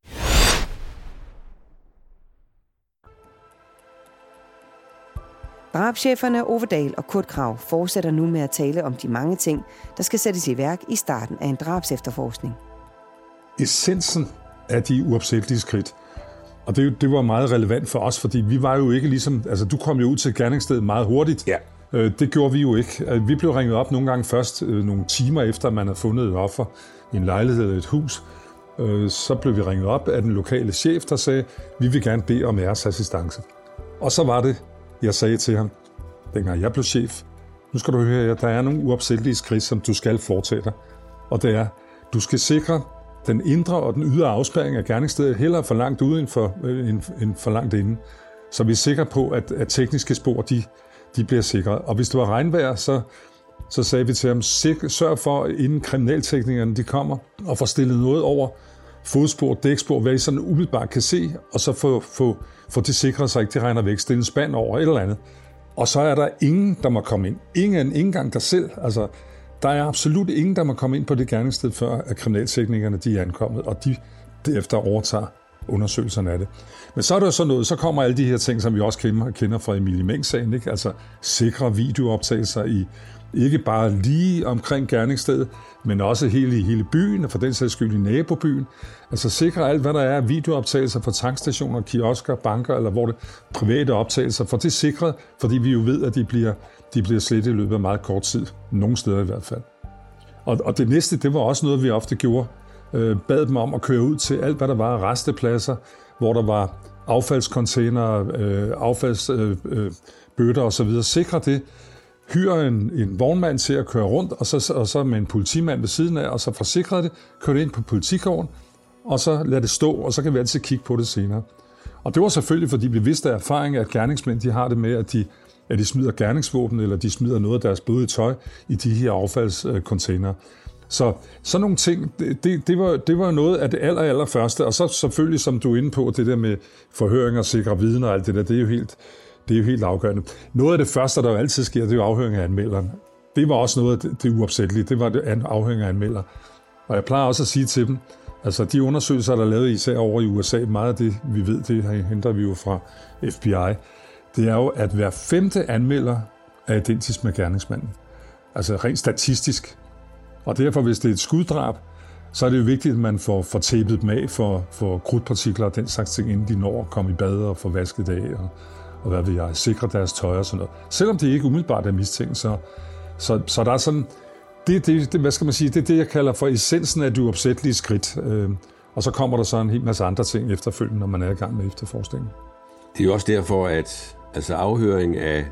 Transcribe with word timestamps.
Drabscheferne 5.73 6.47
Ove 6.47 6.65
Dahl 6.65 6.93
og 6.97 7.07
Kurt 7.07 7.27
Krav 7.27 7.57
fortsætter 7.57 8.11
nu 8.11 8.27
med 8.27 8.41
at 8.41 8.51
tale 8.51 8.83
om 8.83 8.93
de 8.93 9.07
mange 9.07 9.35
ting, 9.35 9.63
der 9.97 10.03
skal 10.03 10.19
sættes 10.19 10.47
i 10.47 10.57
værk 10.57 10.79
i 10.89 10.95
starten 10.95 11.37
af 11.41 11.47
en 11.47 11.55
drabsefterforskning. 11.55 12.53
Essensen 13.59 14.27
af 14.69 14.83
de 14.83 15.03
uopsættelige 15.03 15.59
skridt, 15.59 15.95
og 16.65 16.75
det, 16.75 17.01
det 17.01 17.11
var 17.11 17.21
meget 17.21 17.51
relevant 17.51 17.89
for 17.89 17.99
os, 17.99 18.19
fordi 18.19 18.41
vi 18.41 18.61
var 18.61 18.77
jo 18.77 18.91
ikke 18.91 19.07
ligesom, 19.07 19.43
altså 19.49 19.65
du 19.65 19.77
kom 19.77 19.99
jo 19.99 20.09
ud 20.09 20.15
til 20.15 20.35
gerningsstedet 20.35 20.83
meget 20.83 21.05
hurtigt. 21.05 21.47
Ja. 21.47 21.57
Øh, 21.93 22.11
det 22.19 22.31
gjorde 22.31 22.53
vi 22.53 22.61
jo 22.61 22.75
ikke. 22.75 23.05
Øh, 23.07 23.27
vi 23.27 23.35
blev 23.35 23.51
ringet 23.51 23.75
op 23.75 23.91
nogle 23.91 24.07
gange 24.07 24.23
først, 24.23 24.63
øh, 24.63 24.85
nogle 24.85 25.05
timer 25.07 25.41
efter, 25.41 25.69
man 25.69 25.87
havde 25.87 25.99
fundet 25.99 26.27
et 26.27 26.35
offer 26.35 26.65
i 27.13 27.17
en 27.17 27.25
lejlighed 27.25 27.63
eller 27.63 27.77
et 27.77 27.85
hus. 27.85 28.23
Så 29.07 29.37
blev 29.41 29.55
vi 29.55 29.61
ringet 29.61 29.87
op 29.87 30.07
af 30.07 30.21
den 30.21 30.31
lokale 30.31 30.71
chef, 30.71 31.05
der 31.05 31.15
sagde, 31.15 31.43
vi 31.79 31.87
vil 31.87 32.01
gerne 32.01 32.21
bede 32.21 32.45
om 32.45 32.59
jeres 32.59 32.85
assistance. 32.85 33.41
Og 33.99 34.11
så 34.11 34.23
var 34.23 34.41
det, 34.41 34.63
jeg 35.01 35.13
sagde 35.13 35.37
til 35.37 35.57
ham, 35.57 35.71
dengang 36.33 36.61
jeg 36.61 36.73
blev 36.73 36.83
chef, 36.83 37.23
nu 37.73 37.79
skal 37.79 37.93
du 37.93 37.99
høre, 37.99 38.31
at 38.31 38.41
der 38.41 38.47
er 38.47 38.61
nogle 38.61 38.79
uopsættelige 38.79 39.35
skridt, 39.35 39.63
som 39.63 39.79
du 39.79 39.93
skal 39.93 40.17
foretage 40.17 40.61
dig. 40.61 40.71
Og 41.29 41.41
det 41.41 41.55
er, 41.55 41.67
du 42.13 42.19
skal 42.19 42.39
sikre 42.39 42.81
den 43.27 43.47
indre 43.47 43.75
og 43.75 43.93
den 43.93 44.03
ydre 44.03 44.27
afspærring 44.27 44.75
af 44.75 44.85
gerningsstedet 44.85 45.35
hellere 45.35 45.63
for 45.63 45.75
langt 45.75 46.01
ude 46.01 46.19
end 46.19 46.27
for, 46.27 46.55
øh, 46.63 46.89
end 47.21 47.35
for 47.35 47.51
langt 47.51 47.73
inde. 47.73 47.97
Så 48.51 48.63
vi 48.63 48.71
er 48.71 48.75
sikre 48.75 49.05
på, 49.05 49.29
at, 49.29 49.51
at 49.51 49.67
tekniske 49.67 50.15
spor 50.15 50.41
de, 50.41 50.63
de 51.15 51.23
bliver 51.23 51.41
sikret. 51.41 51.79
Og 51.79 51.95
hvis 51.95 52.09
det 52.09 52.19
var 52.19 52.25
regnvejr, 52.25 52.75
så, 52.75 53.01
så 53.69 53.83
sagde 53.83 54.07
vi 54.07 54.13
til 54.13 54.27
ham, 54.27 54.41
sørg 54.41 55.19
for, 55.19 55.45
inden 55.47 55.81
kriminalteknikerne 55.81 56.75
de 56.75 56.83
kommer, 56.83 57.17
og 57.45 57.57
få 57.57 57.65
stillet 57.65 57.99
noget 57.99 58.21
over 58.21 58.49
fodspor, 59.03 59.53
dækspor, 59.53 59.99
hvad 59.99 60.13
I 60.13 60.17
sådan 60.17 60.39
umiddelbart 60.39 60.89
kan 60.89 61.01
se, 61.01 61.31
og 61.53 61.59
så 61.59 61.73
få, 61.73 61.99
få, 61.99 62.37
få 62.69 62.81
det 62.81 62.95
sikret, 62.95 63.29
sig 63.29 63.41
ikke 63.41 63.53
det 63.53 63.61
regner 63.61 63.81
væk, 63.81 63.99
stille 63.99 64.17
en 64.17 64.23
spand 64.23 64.55
over 64.55 64.77
et 64.77 64.81
eller 64.81 64.99
andet. 64.99 65.17
Og 65.75 65.87
så 65.87 66.01
er 66.01 66.15
der 66.15 66.29
ingen, 66.41 66.77
der 66.83 66.89
må 66.89 67.01
komme 67.01 67.27
ind. 67.27 67.37
Ingen, 67.55 67.87
ikke 67.87 67.99
engang 67.99 68.33
dig 68.33 68.41
selv. 68.41 68.69
Altså, 68.83 69.07
der 69.61 69.69
er 69.69 69.85
absolut 69.85 70.29
ingen, 70.29 70.55
der 70.55 70.63
må 70.63 70.73
komme 70.73 70.97
ind 70.97 71.05
på 71.05 71.15
det 71.15 71.27
gerningssted, 71.27 71.71
før 71.71 71.97
at 71.97 72.17
kriminalteknikerne 72.17 72.97
de 72.97 73.17
er 73.17 73.21
ankommet, 73.21 73.61
og 73.61 73.85
de 73.85 73.95
derefter 74.45 74.77
overtager 74.77 75.27
undersøgelserne 75.67 76.31
af 76.31 76.39
det. 76.39 76.47
Men 76.95 77.03
så 77.03 77.15
er 77.15 77.19
der 77.19 77.29
så 77.29 77.43
noget, 77.45 77.67
så 77.67 77.75
kommer 77.75 78.03
alle 78.03 78.17
de 78.17 78.25
her 78.25 78.37
ting, 78.37 78.61
som 78.61 78.75
vi 78.75 78.79
også 78.79 78.99
kender, 78.99 79.31
kender 79.31 79.57
fra 79.57 79.75
Emilie 79.75 80.03
Meng-sagen, 80.03 80.53
ikke? 80.53 80.69
altså 80.69 80.93
sikre 81.21 81.75
videooptagelser 81.75 82.63
i 82.63 82.85
ikke 83.33 83.57
bare 83.57 83.89
lige 83.89 84.47
omkring 84.47 84.87
gerningsstedet, 84.87 85.47
men 85.85 86.01
også 86.01 86.27
hele 86.27 86.59
i 86.59 86.61
hele 86.61 86.85
byen, 86.91 87.25
og 87.25 87.31
for 87.31 87.39
den 87.39 87.53
sags 87.53 87.73
skyld 87.73 87.93
i 87.93 87.97
nabobyen. 87.97 88.67
Altså 89.11 89.29
sikre 89.29 89.69
alt, 89.69 89.81
hvad 89.81 89.93
der 89.93 90.01
er 90.01 90.21
videooptagelser 90.21 91.01
fra 91.01 91.11
tankstationer, 91.11 91.81
kiosker, 91.81 92.35
banker, 92.35 92.75
eller 92.75 92.89
hvor 92.89 93.05
det 93.05 93.15
private 93.53 93.93
optagelser, 93.93 94.45
for 94.45 94.57
det 94.57 94.73
sikret, 94.73 95.13
fordi 95.41 95.57
vi 95.57 95.71
jo 95.71 95.79
ved, 95.79 96.03
at 96.03 96.15
de 96.15 96.23
bliver, 96.23 96.53
de 96.93 97.03
bliver 97.03 97.19
slet 97.19 97.45
i 97.45 97.51
løbet 97.51 97.73
af 97.73 97.79
meget 97.79 98.01
kort 98.01 98.21
tid. 98.21 98.45
Nogle 98.71 98.97
steder 98.97 99.19
i 99.19 99.25
hvert 99.25 99.43
fald. 99.43 99.61
Og, 100.45 100.57
og 100.65 100.77
det 100.77 100.89
næste, 100.89 101.17
det 101.17 101.33
var 101.33 101.39
også 101.39 101.65
noget, 101.65 101.83
vi 101.83 101.89
ofte 101.89 102.15
gjorde. 102.15 102.47
Øh, 102.93 103.17
bad 103.27 103.45
dem 103.45 103.57
om 103.57 103.73
at 103.73 103.81
køre 103.81 104.01
ud 104.01 104.15
til 104.15 104.35
alt, 104.35 104.57
hvad 104.57 104.67
der 104.67 104.75
var 104.75 105.11
restepladser, 105.11 105.75
hvor 106.19 106.33
der 106.33 106.41
var 106.41 106.75
affaldskontainer, 107.07 108.19
øh, 108.35 108.69
affaldsbøtter 108.77 109.91
øh, 110.39 110.57
øh 110.57 110.65
osv. 110.65 111.01
Sikre 111.01 111.39
det, 111.39 111.61
hyrer 112.33 112.67
en, 112.67 112.91
en 112.95 113.19
vognmand 113.19 113.59
til 113.59 113.73
at 113.73 113.87
køre 113.87 114.03
rundt, 114.03 114.33
og 114.33 114.45
så, 114.45 114.73
og 114.75 114.87
så 114.87 115.03
med 115.03 115.17
en 115.17 115.25
politimand 115.25 115.79
ved 115.79 115.87
siden 115.87 116.17
af, 116.17 116.27
og 116.27 116.39
så 116.39 116.51
forsikrer 116.51 117.01
det, 117.01 117.11
kører 117.41 117.57
det 117.57 117.63
ind 117.63 117.71
på 117.71 117.81
politikåren, 117.81 118.47
og 119.05 119.19
så 119.19 119.43
lade 119.43 119.61
det 119.61 119.69
stå, 119.69 119.91
og 119.91 120.13
så 120.13 120.21
kan 120.21 120.33
vi 120.33 120.39
altid 120.39 120.59
kigge 120.59 120.83
på 120.83 120.95
det 120.95 121.07
senere. 121.07 121.41
Og 122.03 122.15
det 122.15 122.23
var 122.23 122.29
selvfølgelig, 122.29 122.69
fordi 122.69 122.87
vi 122.87 122.99
vidste 122.99 123.29
af 123.29 123.35
erfaring, 123.35 123.77
at 123.77 123.87
gerningsmænd 123.89 124.39
de 124.39 124.51
har 124.51 124.67
det 124.67 124.77
med, 124.77 124.95
at 124.95 125.13
de, 125.13 125.25
at 125.69 125.79
de 125.79 125.85
smider 125.85 126.11
gerningsvåben, 126.11 126.79
eller 126.79 126.95
de 126.95 127.09
smider 127.09 127.39
noget 127.39 127.55
af 127.55 127.61
deres 127.61 127.81
blodige 127.81 128.07
tøj 128.07 128.33
i 128.69 128.75
de 128.75 128.93
her 128.93 129.11
affaldscontainere. 129.11 130.33
Så 130.87 131.13
sådan 131.43 131.61
nogle 131.61 131.75
ting, 131.75 132.13
det, 132.19 132.67
det, 132.67 132.77
var, 132.77 132.97
det 132.97 133.17
var 133.17 133.31
noget 133.31 133.57
af 133.57 133.69
det 133.69 133.79
aller, 133.81 134.01
aller 134.01 134.25
første. 134.25 134.65
Og 134.65 134.73
så 134.73 134.87
selvfølgelig, 134.87 135.39
som 135.39 135.59
du 135.59 135.73
er 135.73 135.77
inde 135.77 135.91
på, 135.91 136.13
det 136.17 136.27
der 136.27 136.35
med 136.35 136.57
forhøringer, 136.93 137.41
sikre 137.41 137.79
viden 137.79 138.03
og 138.03 138.13
alt 138.13 138.25
det 138.25 138.35
der, 138.35 138.43
det 138.43 138.55
er 138.55 138.61
jo 138.61 138.67
helt, 138.67 138.95
det 139.51 139.57
er 139.57 139.61
jo 139.61 139.65
helt 139.65 139.83
afgørende. 139.83 140.21
Noget 140.53 140.71
af 140.71 140.77
det 140.77 140.87
første, 140.87 141.21
der 141.21 141.31
jo 141.31 141.37
altid 141.37 141.63
sker, 141.63 141.83
det 141.83 141.91
er 141.91 141.95
jo 141.95 142.03
afhøring 142.03 142.35
af 142.35 142.43
anmelderen. 142.43 142.91
Det 143.35 143.49
var 143.49 143.55
også 143.55 143.79
noget 143.79 143.93
af 143.93 143.99
det, 143.99 144.23
det 144.23 144.29
uopsættelige. 144.29 144.83
Det 144.83 144.99
var 144.99 145.09
det 145.09 145.21
afhøring 145.45 145.81
af 145.81 145.87
anmelder. 145.87 146.23
Og 146.87 146.95
jeg 146.95 147.05
plejer 147.05 147.25
også 147.25 147.43
at 147.43 147.47
sige 147.47 147.65
til 147.65 147.87
dem, 147.87 147.97
altså 148.43 148.65
de 148.65 148.83
undersøgelser, 148.83 149.35
der 149.35 149.43
er 149.43 149.49
lavet 149.49 149.69
især 149.69 149.97
over 149.97 150.21
i 150.21 150.25
USA, 150.25 150.65
meget 150.67 150.89
af 150.89 150.95
det, 150.95 151.13
vi 151.23 151.47
ved, 151.47 151.61
det 151.61 151.83
henter 151.83 152.31
vi 152.31 152.41
jo 152.41 152.53
fra 152.53 152.79
FBI, 153.29 153.77
det 154.35 154.49
er 154.49 154.55
jo, 154.55 154.67
at 154.67 154.89
hver 154.89 155.09
femte 155.09 155.71
anmelder 155.71 156.17
er 156.67 156.75
identisk 156.75 157.23
med 157.23 157.33
gerningsmanden. 157.33 157.89
Altså 158.55 158.75
rent 158.75 158.99
statistisk. 158.99 159.77
Og 160.45 160.57
derfor, 160.57 160.81
hvis 160.81 160.99
det 160.99 161.09
er 161.09 161.13
et 161.13 161.19
skuddrab, 161.19 161.75
så 162.33 162.45
er 162.45 162.49
det 162.49 162.57
jo 162.57 162.63
vigtigt, 162.63 162.93
at 162.93 162.99
man 162.99 163.19
får, 163.19 163.41
får 163.41 163.59
tæppet 163.59 164.01
dem 164.01 164.09
af 164.09 164.29
for, 164.29 164.65
for 164.71 164.97
krudtpartikler 164.97 165.65
og 165.65 165.75
den 165.75 165.87
slags 165.87 166.11
ting, 166.11 166.31
inden 166.31 166.47
de 166.47 166.59
når 166.59 166.81
at 166.81 166.89
komme 166.89 167.11
i 167.11 167.13
bad 167.13 167.37
og 167.37 167.57
få 167.57 167.69
vasket 167.69 168.07
det 168.07 168.13
af 168.13 168.33
og, 168.33 168.49
og 169.03 169.09
hvad 169.09 169.23
vil 169.23 169.35
jeg, 169.35 169.49
sikre 169.53 169.89
deres 169.91 170.13
tøj 170.13 170.37
og 170.37 170.45
sådan 170.45 170.57
noget. 170.57 170.71
Selvom 170.89 171.17
det 171.17 171.27
ikke 171.27 171.45
umiddelbart 171.45 171.85
er 171.85 171.91
mistænkt, 171.91 172.37
så, 172.37 172.57
så, 173.17 173.41
så 173.45 173.63
der 173.63 173.71
er 173.71 173.77
sådan, 173.77 174.05
det, 174.67 174.85
det, 174.85 175.13
det, 175.13 175.21
hvad 175.21 175.31
skal 175.31 175.45
man 175.45 175.53
sige, 175.53 175.69
det 175.69 175.81
er 175.81 175.85
det, 175.85 175.97
jeg 175.97 176.07
kalder 176.09 176.33
for 176.33 176.47
essensen 176.47 177.03
af 177.03 177.13
det 177.13 177.21
uopsættelige 177.21 177.73
skridt. 177.73 178.17
Øh, 178.17 178.49
og 178.95 179.03
så 179.03 179.11
kommer 179.11 179.37
der 179.37 179.43
så 179.43 179.57
en 179.57 179.69
hel 179.69 179.83
masse 179.83 180.03
andre 180.03 180.23
ting 180.23 180.51
efterfølgende, 180.51 180.99
når 180.99 181.07
man 181.07 181.21
er 181.21 181.29
i 181.29 181.33
gang 181.33 181.57
med 181.57 181.67
efterforskningen. 181.67 182.29
Det 182.93 183.03
er 183.03 183.05
jo 183.05 183.13
også 183.13 183.25
derfor, 183.29 183.67
at 183.67 184.17
altså 184.33 184.55
afhøring 184.55 185.17
af 185.17 185.45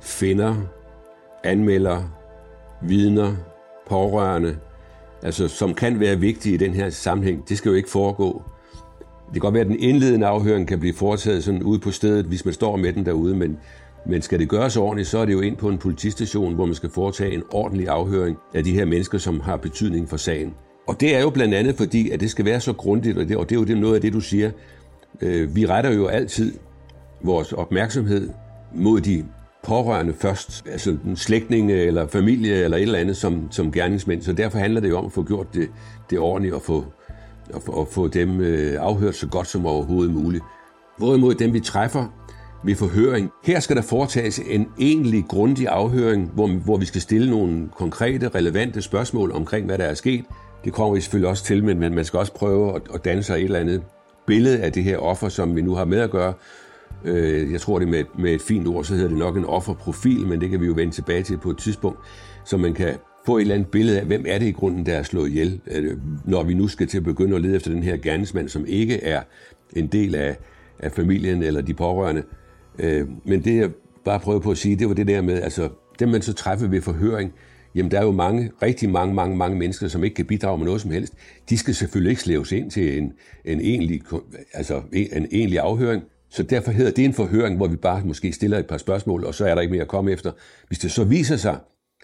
finder, 0.00 0.54
anmelder, 1.44 2.02
vidner, 2.82 3.32
pårørende, 3.88 4.56
altså 5.22 5.48
som 5.48 5.74
kan 5.74 6.00
være 6.00 6.16
vigtige 6.16 6.54
i 6.54 6.58
den 6.58 6.74
her 6.74 6.90
sammenhæng, 6.90 7.48
det 7.48 7.58
skal 7.58 7.68
jo 7.68 7.74
ikke 7.74 7.90
foregå 7.90 8.42
det 9.26 9.32
kan 9.32 9.40
godt 9.40 9.54
være, 9.54 9.60
at 9.60 9.68
den 9.68 9.80
indledende 9.80 10.26
afhøring 10.26 10.68
kan 10.68 10.80
blive 10.80 10.94
foretaget 10.94 11.44
sådan 11.44 11.62
ude 11.62 11.78
på 11.78 11.90
stedet, 11.90 12.24
hvis 12.24 12.44
man 12.44 12.54
står 12.54 12.76
med 12.76 12.92
den 12.92 13.06
derude, 13.06 13.36
men, 13.36 13.58
men 14.06 14.22
skal 14.22 14.38
det 14.38 14.48
gøres 14.48 14.76
ordentligt, 14.76 15.08
så 15.08 15.18
er 15.18 15.24
det 15.24 15.32
jo 15.32 15.40
ind 15.40 15.56
på 15.56 15.68
en 15.68 15.78
politistation, 15.78 16.54
hvor 16.54 16.66
man 16.66 16.74
skal 16.74 16.90
foretage 16.90 17.34
en 17.34 17.42
ordentlig 17.52 17.88
afhøring 17.88 18.36
af 18.54 18.64
de 18.64 18.72
her 18.72 18.84
mennesker, 18.84 19.18
som 19.18 19.40
har 19.40 19.56
betydning 19.56 20.08
for 20.08 20.16
sagen. 20.16 20.54
Og 20.86 21.00
det 21.00 21.16
er 21.16 21.20
jo 21.20 21.30
blandt 21.30 21.54
andet 21.54 21.74
fordi, 21.76 22.10
at 22.10 22.20
det 22.20 22.30
skal 22.30 22.44
være 22.44 22.60
så 22.60 22.72
grundigt, 22.72 23.18
og 23.18 23.28
det, 23.28 23.36
og 23.36 23.48
det 23.48 23.56
er 23.56 23.60
jo 23.60 23.64
det, 23.64 23.78
noget 23.78 23.94
af 23.94 24.00
det, 24.00 24.12
du 24.12 24.20
siger. 24.20 24.50
Øh, 25.20 25.56
vi 25.56 25.66
retter 25.66 25.92
jo 25.92 26.06
altid 26.06 26.52
vores 27.22 27.52
opmærksomhed 27.52 28.30
mod 28.74 29.00
de 29.00 29.24
pårørende 29.64 30.12
først, 30.12 30.64
altså 30.72 30.96
en 31.06 31.16
slægtning 31.16 31.72
eller 31.72 32.06
familie 32.06 32.54
eller 32.54 32.76
et 32.76 32.82
eller 32.82 32.98
andet 32.98 33.16
som, 33.16 33.48
som 33.50 33.72
gerningsmænd. 33.72 34.22
Så 34.22 34.32
derfor 34.32 34.58
handler 34.58 34.80
det 34.80 34.88
jo 34.88 34.98
om 34.98 35.06
at 35.06 35.12
få 35.12 35.22
gjort 35.22 35.54
det, 35.54 35.68
det 36.10 36.18
ordentligt 36.18 36.54
og 36.54 36.62
få, 36.62 36.84
og 37.54 37.62
og 37.66 37.88
få 37.88 38.08
dem 38.08 38.40
øh, 38.40 38.76
afhørt 38.80 39.14
så 39.14 39.26
godt 39.26 39.46
som 39.46 39.66
overhovedet 39.66 40.14
muligt. 40.14 40.44
Hvorimod 40.98 41.34
dem, 41.34 41.52
vi 41.52 41.60
træffer 41.60 42.06
ved 42.64 42.74
forhøring, 42.74 43.30
her 43.44 43.60
skal 43.60 43.76
der 43.76 43.82
foretages 43.82 44.38
en 44.38 44.68
egentlig 44.80 45.24
grundig 45.28 45.68
afhøring, 45.68 46.30
hvor, 46.34 46.48
hvor 46.48 46.76
vi 46.76 46.86
skal 46.86 47.00
stille 47.00 47.30
nogle 47.30 47.68
konkrete, 47.76 48.28
relevante 48.28 48.82
spørgsmål 48.82 49.32
omkring, 49.32 49.66
hvad 49.66 49.78
der 49.78 49.84
er 49.84 49.94
sket. 49.94 50.24
Det 50.64 50.72
kommer 50.72 50.94
vi 50.94 51.00
selvfølgelig 51.00 51.28
også 51.28 51.44
til, 51.44 51.64
men 51.64 51.94
man 51.94 52.04
skal 52.04 52.18
også 52.18 52.32
prøve 52.32 52.74
at, 52.74 52.82
at 52.94 53.04
danne 53.04 53.22
sig 53.22 53.34
et 53.36 53.44
eller 53.44 53.58
andet 53.58 53.82
billede 54.26 54.58
af 54.58 54.72
det 54.72 54.84
her 54.84 54.98
offer, 54.98 55.28
som 55.28 55.56
vi 55.56 55.62
nu 55.62 55.74
har 55.74 55.84
med 55.84 56.00
at 56.00 56.10
gøre, 56.10 56.32
Øh, 57.04 57.52
jeg 57.52 57.60
tror 57.60 57.78
det 57.78 57.88
med, 57.88 58.04
med 58.18 58.34
et 58.34 58.42
fint 58.42 58.68
ord, 58.68 58.84
så 58.84 58.94
hedder 58.94 59.08
det 59.08 59.18
nok 59.18 59.36
en 59.36 59.44
offerprofil, 59.44 60.26
men 60.26 60.40
det 60.40 60.50
kan 60.50 60.60
vi 60.60 60.66
jo 60.66 60.72
vende 60.76 60.94
tilbage 60.94 61.22
til 61.22 61.38
på 61.38 61.50
et 61.50 61.58
tidspunkt, 61.58 61.98
så 62.44 62.56
man 62.56 62.74
kan 62.74 62.94
få 63.26 63.36
et 63.36 63.40
eller 63.40 63.54
andet 63.54 63.68
billede 63.68 64.00
af, 64.00 64.06
hvem 64.06 64.24
er 64.28 64.38
det 64.38 64.46
i 64.46 64.52
grunden, 64.52 64.86
der 64.86 64.94
er 64.94 65.02
slået 65.02 65.28
ihjel, 65.28 65.60
øh, 65.66 65.96
når 66.24 66.42
vi 66.42 66.54
nu 66.54 66.68
skal 66.68 66.86
til 66.86 66.98
at 66.98 67.04
begynde 67.04 67.36
at 67.36 67.42
lede 67.42 67.56
efter 67.56 67.70
den 67.70 67.82
her 67.82 67.96
gerningsmand, 67.96 68.48
som 68.48 68.64
ikke 68.66 69.02
er 69.02 69.22
en 69.76 69.86
del 69.86 70.14
af, 70.14 70.36
af 70.78 70.92
familien 70.92 71.42
eller 71.42 71.62
de 71.62 71.74
pårørende. 71.74 72.22
Øh, 72.78 73.08
men 73.24 73.44
det 73.44 73.56
jeg 73.56 73.70
bare 74.04 74.20
prøver 74.20 74.40
på 74.40 74.50
at 74.50 74.58
sige, 74.58 74.76
det 74.76 74.88
var 74.88 74.94
det 74.94 75.08
der 75.08 75.20
med, 75.20 75.42
altså 75.42 75.68
dem 75.98 76.08
man 76.08 76.22
så 76.22 76.32
træffer 76.32 76.68
ved 76.68 76.80
forhøring, 76.82 77.32
jamen 77.74 77.90
der 77.90 77.98
er 77.98 78.04
jo 78.04 78.12
mange, 78.12 78.50
rigtig 78.62 78.90
mange, 78.90 79.14
mange, 79.14 79.36
mange 79.36 79.58
mennesker, 79.58 79.88
som 79.88 80.04
ikke 80.04 80.14
kan 80.14 80.26
bidrage 80.26 80.58
med 80.58 80.66
noget 80.66 80.80
som 80.80 80.90
helst. 80.90 81.14
De 81.50 81.58
skal 81.58 81.74
selvfølgelig 81.74 82.10
ikke 82.10 82.22
slæves 82.22 82.52
ind 82.52 82.70
til 82.70 82.98
en, 82.98 83.12
en, 83.44 83.60
egentlig, 83.60 84.02
altså 84.54 84.82
en 84.92 85.26
egentlig 85.32 85.58
afhøring. 85.58 86.02
Så 86.30 86.42
derfor 86.42 86.70
hedder 86.70 86.90
det 86.90 87.04
en 87.04 87.12
forhøring, 87.12 87.56
hvor 87.56 87.68
vi 87.68 87.76
bare 87.76 88.02
måske 88.04 88.32
stiller 88.32 88.58
et 88.58 88.66
par 88.66 88.78
spørgsmål, 88.78 89.24
og 89.24 89.34
så 89.34 89.46
er 89.46 89.54
der 89.54 89.62
ikke 89.62 89.72
mere 89.72 89.82
at 89.82 89.88
komme 89.88 90.12
efter. 90.12 90.32
Hvis 90.68 90.78
det 90.78 90.90
så 90.90 91.04
viser 91.04 91.36
sig, 91.36 91.56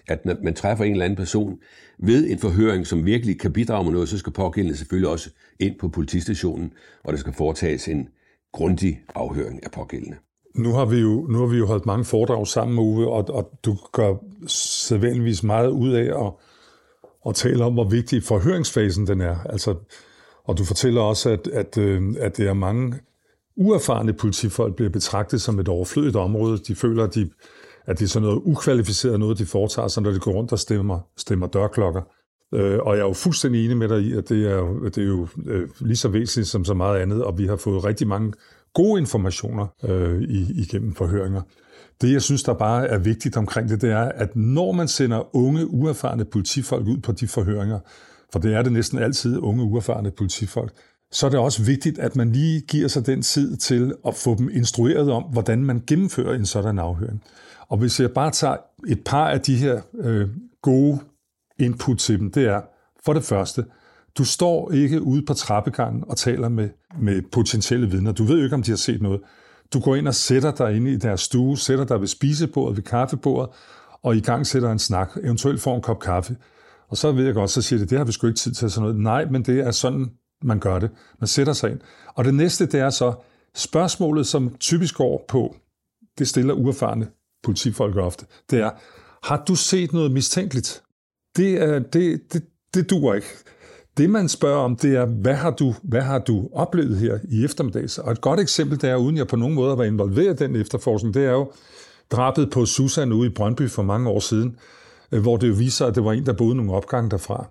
at 0.07 0.25
man 0.43 0.53
træffer 0.53 0.85
en 0.85 0.91
eller 0.91 1.05
anden 1.05 1.17
person 1.17 1.59
ved 1.97 2.29
en 2.29 2.39
forhøring, 2.39 2.87
som 2.87 3.05
virkelig 3.05 3.39
kan 3.39 3.53
bidrage 3.53 3.83
med 3.83 3.93
noget, 3.93 4.09
så 4.09 4.17
skal 4.17 4.33
pågældende 4.33 4.77
selvfølgelig 4.77 5.09
også 5.09 5.29
ind 5.59 5.79
på 5.79 5.87
politistationen, 5.87 6.73
og 7.03 7.13
der 7.13 7.19
skal 7.19 7.33
foretages 7.33 7.87
en 7.87 8.09
grundig 8.51 9.01
afhøring 9.15 9.63
af 9.63 9.71
pågældende. 9.71 10.17
Nu 10.55 10.73
har 10.73 10.85
vi 10.85 10.97
jo, 10.97 11.27
nu 11.29 11.39
har 11.39 11.45
vi 11.45 11.57
jo 11.57 11.65
holdt 11.65 11.85
mange 11.85 12.05
foredrag 12.05 12.47
sammen, 12.47 12.79
Uwe, 12.79 13.07
og, 13.07 13.29
og 13.29 13.51
du 13.65 13.77
gør 13.91 14.15
sædvanligvis 14.47 15.43
meget 15.43 15.69
ud 15.69 15.93
af 15.93 16.25
at, 16.25 16.33
at 17.27 17.35
tale 17.35 17.63
om, 17.63 17.73
hvor 17.73 17.89
vigtig 17.89 18.23
forhøringsfasen 18.23 19.07
den 19.07 19.21
er. 19.21 19.37
Altså, 19.45 19.75
og 20.43 20.57
du 20.57 20.63
fortæller 20.63 21.01
også, 21.01 21.29
at, 21.29 21.47
at, 21.47 21.77
øh, 21.77 22.01
at 22.19 22.37
det 22.37 22.47
er 22.47 22.53
mange 22.53 22.93
uerfarne 23.55 24.13
politifolk 24.13 24.75
bliver 24.75 24.89
betragtet 24.89 25.41
som 25.41 25.59
et 25.59 25.67
overflødigt 25.67 26.15
område. 26.15 26.57
De 26.57 26.75
føler, 26.75 27.03
at, 27.03 27.15
de, 27.15 27.29
at 27.85 27.99
det 27.99 28.05
er 28.05 28.09
sådan 28.09 28.27
noget 28.27 28.41
ukvalificeret 28.45 29.19
noget, 29.19 29.37
de 29.37 29.45
foretager 29.45 29.87
sig, 29.87 30.03
når 30.03 30.11
de 30.11 30.19
går 30.19 30.31
rundt 30.31 30.51
og 30.51 30.59
stemmer, 30.59 30.99
stemmer 31.17 31.47
dørklokker. 31.47 32.01
Øh, 32.53 32.79
og 32.79 32.95
jeg 32.95 33.03
er 33.03 33.07
jo 33.07 33.13
fuldstændig 33.13 33.65
enig 33.65 33.77
med 33.77 33.89
dig 33.89 34.01
i, 34.01 34.13
at 34.13 34.29
det 34.29 34.51
er, 34.51 34.89
det 34.95 34.97
er 34.97 35.07
jo 35.07 35.27
øh, 35.45 35.69
lige 35.79 35.97
så 35.97 36.07
væsentligt 36.07 36.47
som 36.47 36.65
så 36.65 36.73
meget 36.73 36.99
andet, 36.99 37.23
og 37.23 37.37
vi 37.37 37.47
har 37.47 37.55
fået 37.55 37.85
rigtig 37.85 38.07
mange 38.07 38.33
gode 38.73 38.99
informationer 38.99 39.67
øh, 39.83 40.21
igennem 40.55 40.95
forhøringer. 40.95 41.41
Det, 42.01 42.13
jeg 42.13 42.21
synes, 42.21 42.43
der 42.43 42.53
bare 42.53 42.87
er 42.87 42.97
vigtigt 42.97 43.37
omkring 43.37 43.69
det, 43.69 43.81
det 43.81 43.91
er, 43.91 44.03
at 44.03 44.35
når 44.35 44.71
man 44.71 44.87
sender 44.87 45.35
unge, 45.35 45.67
uerfarne 45.67 46.25
politifolk 46.25 46.87
ud 46.87 46.97
på 46.97 47.11
de 47.11 47.27
forhøringer, 47.27 47.79
for 48.31 48.39
det 48.39 48.53
er 48.53 48.61
det 48.61 48.71
næsten 48.71 48.99
altid 48.99 49.37
unge, 49.37 49.63
uerfarne 49.63 50.11
politifolk, 50.11 50.73
så 51.11 51.25
er 51.25 51.29
det 51.29 51.39
også 51.39 51.63
vigtigt, 51.63 51.99
at 51.99 52.15
man 52.15 52.31
lige 52.31 52.61
giver 52.61 52.87
sig 52.87 53.05
den 53.05 53.21
tid 53.21 53.57
til 53.57 53.93
at 54.07 54.15
få 54.15 54.35
dem 54.35 54.49
instrueret 54.53 55.11
om, 55.11 55.23
hvordan 55.23 55.63
man 55.63 55.83
gennemfører 55.87 56.35
en 56.35 56.45
sådan 56.45 56.79
afhøring. 56.79 57.23
Og 57.69 57.77
hvis 57.77 57.99
jeg 57.99 58.11
bare 58.11 58.31
tager 58.31 58.57
et 58.87 59.03
par 59.05 59.29
af 59.29 59.41
de 59.41 59.55
her 59.55 59.81
øh, 59.99 60.29
gode 60.61 60.99
input 61.59 61.97
til 61.97 62.19
dem, 62.19 62.31
det 62.31 62.45
er 62.45 62.61
for 63.05 63.13
det 63.13 63.23
første, 63.23 63.65
du 64.17 64.25
står 64.25 64.71
ikke 64.71 65.01
ude 65.01 65.25
på 65.25 65.33
trappegangen 65.33 66.03
og 66.07 66.17
taler 66.17 66.49
med, 66.49 66.69
med 66.99 67.21
potentielle 67.31 67.89
vidner. 67.89 68.11
Du 68.11 68.23
ved 68.23 68.37
jo 68.37 68.43
ikke, 68.43 68.55
om 68.55 68.63
de 68.63 68.71
har 68.71 68.77
set 68.77 69.01
noget. 69.01 69.21
Du 69.73 69.79
går 69.79 69.95
ind 69.95 70.07
og 70.07 70.15
sætter 70.15 70.51
dig 70.51 70.75
inde 70.75 70.91
i 70.91 70.97
deres 70.97 71.21
stue, 71.21 71.57
sætter 71.57 71.85
dig 71.85 71.99
ved 71.99 72.07
spisebordet, 72.07 72.77
ved 72.77 72.83
kaffebordet, 72.83 73.55
og 74.03 74.15
i 74.15 74.19
gang 74.19 74.47
sætter 74.47 74.71
en 74.71 74.79
snak, 74.79 75.17
eventuelt 75.23 75.61
får 75.61 75.75
en 75.75 75.81
kop 75.81 75.99
kaffe. 75.99 76.37
Og 76.89 76.97
så 76.97 77.11
ved 77.11 77.25
jeg 77.25 77.33
godt, 77.33 77.49
så 77.49 77.61
siger 77.61 77.79
det, 77.79 77.89
det 77.89 77.97
har 77.97 78.05
vi 78.05 78.11
sgu 78.11 78.27
ikke 78.27 78.37
tid 78.37 78.51
til 78.51 78.71
sådan 78.71 78.81
noget. 78.81 78.99
Nej, 78.99 79.25
men 79.25 79.43
det 79.43 79.59
er 79.59 79.71
sådan, 79.71 80.11
man 80.43 80.59
gør 80.59 80.79
det. 80.79 80.89
Man 81.19 81.27
sætter 81.27 81.53
sig 81.53 81.71
ind. 81.71 81.79
Og 82.15 82.25
det 82.25 82.33
næste, 82.33 82.65
det 82.65 82.79
er 82.79 82.89
så 82.89 83.13
spørgsmålet, 83.55 84.27
som 84.27 84.55
typisk 84.59 84.95
går 84.97 85.25
på, 85.27 85.55
det 86.17 86.27
stiller 86.27 86.53
uerfarne 86.53 87.07
politifolk 87.43 87.95
ofte, 87.95 88.25
det 88.51 88.59
er, 88.59 88.71
har 89.23 89.43
du 89.47 89.55
set 89.55 89.93
noget 89.93 90.11
mistænkeligt? 90.11 90.83
Det, 91.37 91.61
er, 91.63 91.79
det, 91.79 92.33
det, 92.33 92.43
det 92.73 92.89
duer 92.89 93.13
ikke. 93.13 93.27
Det, 93.97 94.09
man 94.09 94.29
spørger 94.29 94.59
om, 94.59 94.75
det 94.75 94.95
er, 94.95 95.05
hvad 95.05 95.35
har, 95.35 95.51
du, 95.51 95.73
hvad 95.83 96.01
har 96.01 96.19
du 96.19 96.49
oplevet 96.53 96.97
her 96.97 97.19
i 97.29 97.45
eftermiddags? 97.45 97.97
Og 97.97 98.11
et 98.11 98.21
godt 98.21 98.39
eksempel, 98.39 98.81
det 98.81 98.89
er, 98.89 98.95
uden 98.95 99.17
jeg 99.17 99.27
på 99.27 99.35
nogen 99.35 99.55
måde 99.55 99.77
var 99.77 99.83
involveret 99.83 100.41
i 100.41 100.43
den 100.43 100.55
efterforskning, 100.55 101.13
det 101.13 101.25
er 101.25 101.31
jo 101.31 101.51
drabet 102.11 102.51
på 102.51 102.65
Susan 102.65 103.11
ude 103.11 103.27
i 103.27 103.33
Brøndby 103.33 103.69
for 103.69 103.83
mange 103.83 104.09
år 104.09 104.19
siden, 104.19 104.57
øh, 105.11 105.21
hvor 105.21 105.37
det 105.37 105.49
jo 105.49 105.53
viser, 105.53 105.85
at 105.85 105.95
det 105.95 106.03
var 106.03 106.13
en, 106.13 106.25
der 106.25 106.33
boede 106.33 106.55
nogle 106.55 106.73
opgange 106.73 107.09
derfra. 107.09 107.49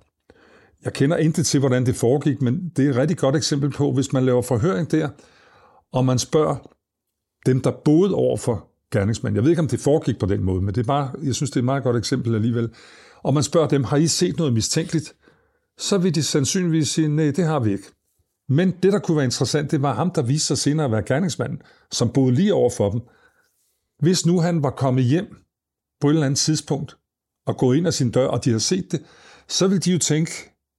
Jeg 0.84 0.92
kender 0.92 1.16
intet 1.16 1.46
til, 1.46 1.60
hvordan 1.60 1.86
det 1.86 1.96
foregik, 1.96 2.42
men 2.42 2.72
det 2.76 2.86
er 2.86 2.90
et 2.90 2.96
rigtig 2.96 3.18
godt 3.18 3.36
eksempel 3.36 3.70
på, 3.70 3.92
hvis 3.92 4.12
man 4.12 4.24
laver 4.24 4.42
forhøring 4.42 4.90
der, 4.90 5.08
og 5.92 6.04
man 6.04 6.18
spørger 6.18 6.56
dem, 7.46 7.60
der 7.60 7.70
boede 7.84 8.14
over 8.14 8.36
for 8.36 8.71
gerningsmand. 8.92 9.34
Jeg 9.34 9.42
ved 9.44 9.50
ikke, 9.50 9.62
om 9.62 9.68
det 9.68 9.80
foregik 9.80 10.18
på 10.18 10.26
den 10.26 10.42
måde, 10.42 10.62
men 10.62 10.74
det 10.74 10.80
er 10.80 10.86
bare, 10.86 11.10
jeg 11.22 11.34
synes, 11.34 11.50
det 11.50 11.56
er 11.56 11.60
et 11.60 11.64
meget 11.64 11.82
godt 11.82 11.96
eksempel 11.96 12.34
alligevel. 12.34 12.70
Og 13.22 13.34
man 13.34 13.42
spørger 13.42 13.68
dem, 13.68 13.84
har 13.84 13.96
I 13.96 14.06
set 14.06 14.36
noget 14.36 14.52
mistænkeligt? 14.52 15.14
Så 15.78 15.98
vil 15.98 16.14
de 16.14 16.22
sandsynligvis 16.22 16.88
sige, 16.88 17.08
nej, 17.08 17.30
det 17.30 17.44
har 17.44 17.60
vi 17.60 17.72
ikke. 17.72 17.88
Men 18.48 18.70
det, 18.82 18.92
der 18.92 18.98
kunne 18.98 19.16
være 19.16 19.24
interessant, 19.24 19.70
det 19.70 19.82
var 19.82 19.94
ham, 19.94 20.10
der 20.10 20.22
viste 20.22 20.46
sig 20.46 20.58
senere 20.58 20.86
at 20.86 20.92
være 20.92 21.02
gerningsmanden, 21.02 21.62
som 21.92 22.12
boede 22.12 22.34
lige 22.34 22.54
over 22.54 22.70
for 22.76 22.90
dem. 22.90 23.00
Hvis 23.98 24.26
nu 24.26 24.40
han 24.40 24.62
var 24.62 24.70
kommet 24.70 25.04
hjem 25.04 25.36
på 26.00 26.08
et 26.08 26.12
eller 26.12 26.26
andet 26.26 26.38
tidspunkt 26.38 26.96
og 27.46 27.56
gået 27.56 27.76
ind 27.76 27.86
ad 27.86 27.92
sin 27.92 28.10
dør, 28.10 28.26
og 28.26 28.44
de 28.44 28.50
har 28.50 28.58
set 28.58 28.92
det, 28.92 29.02
så 29.48 29.68
vil 29.68 29.84
de 29.84 29.92
jo 29.92 29.98
tænke, 29.98 30.32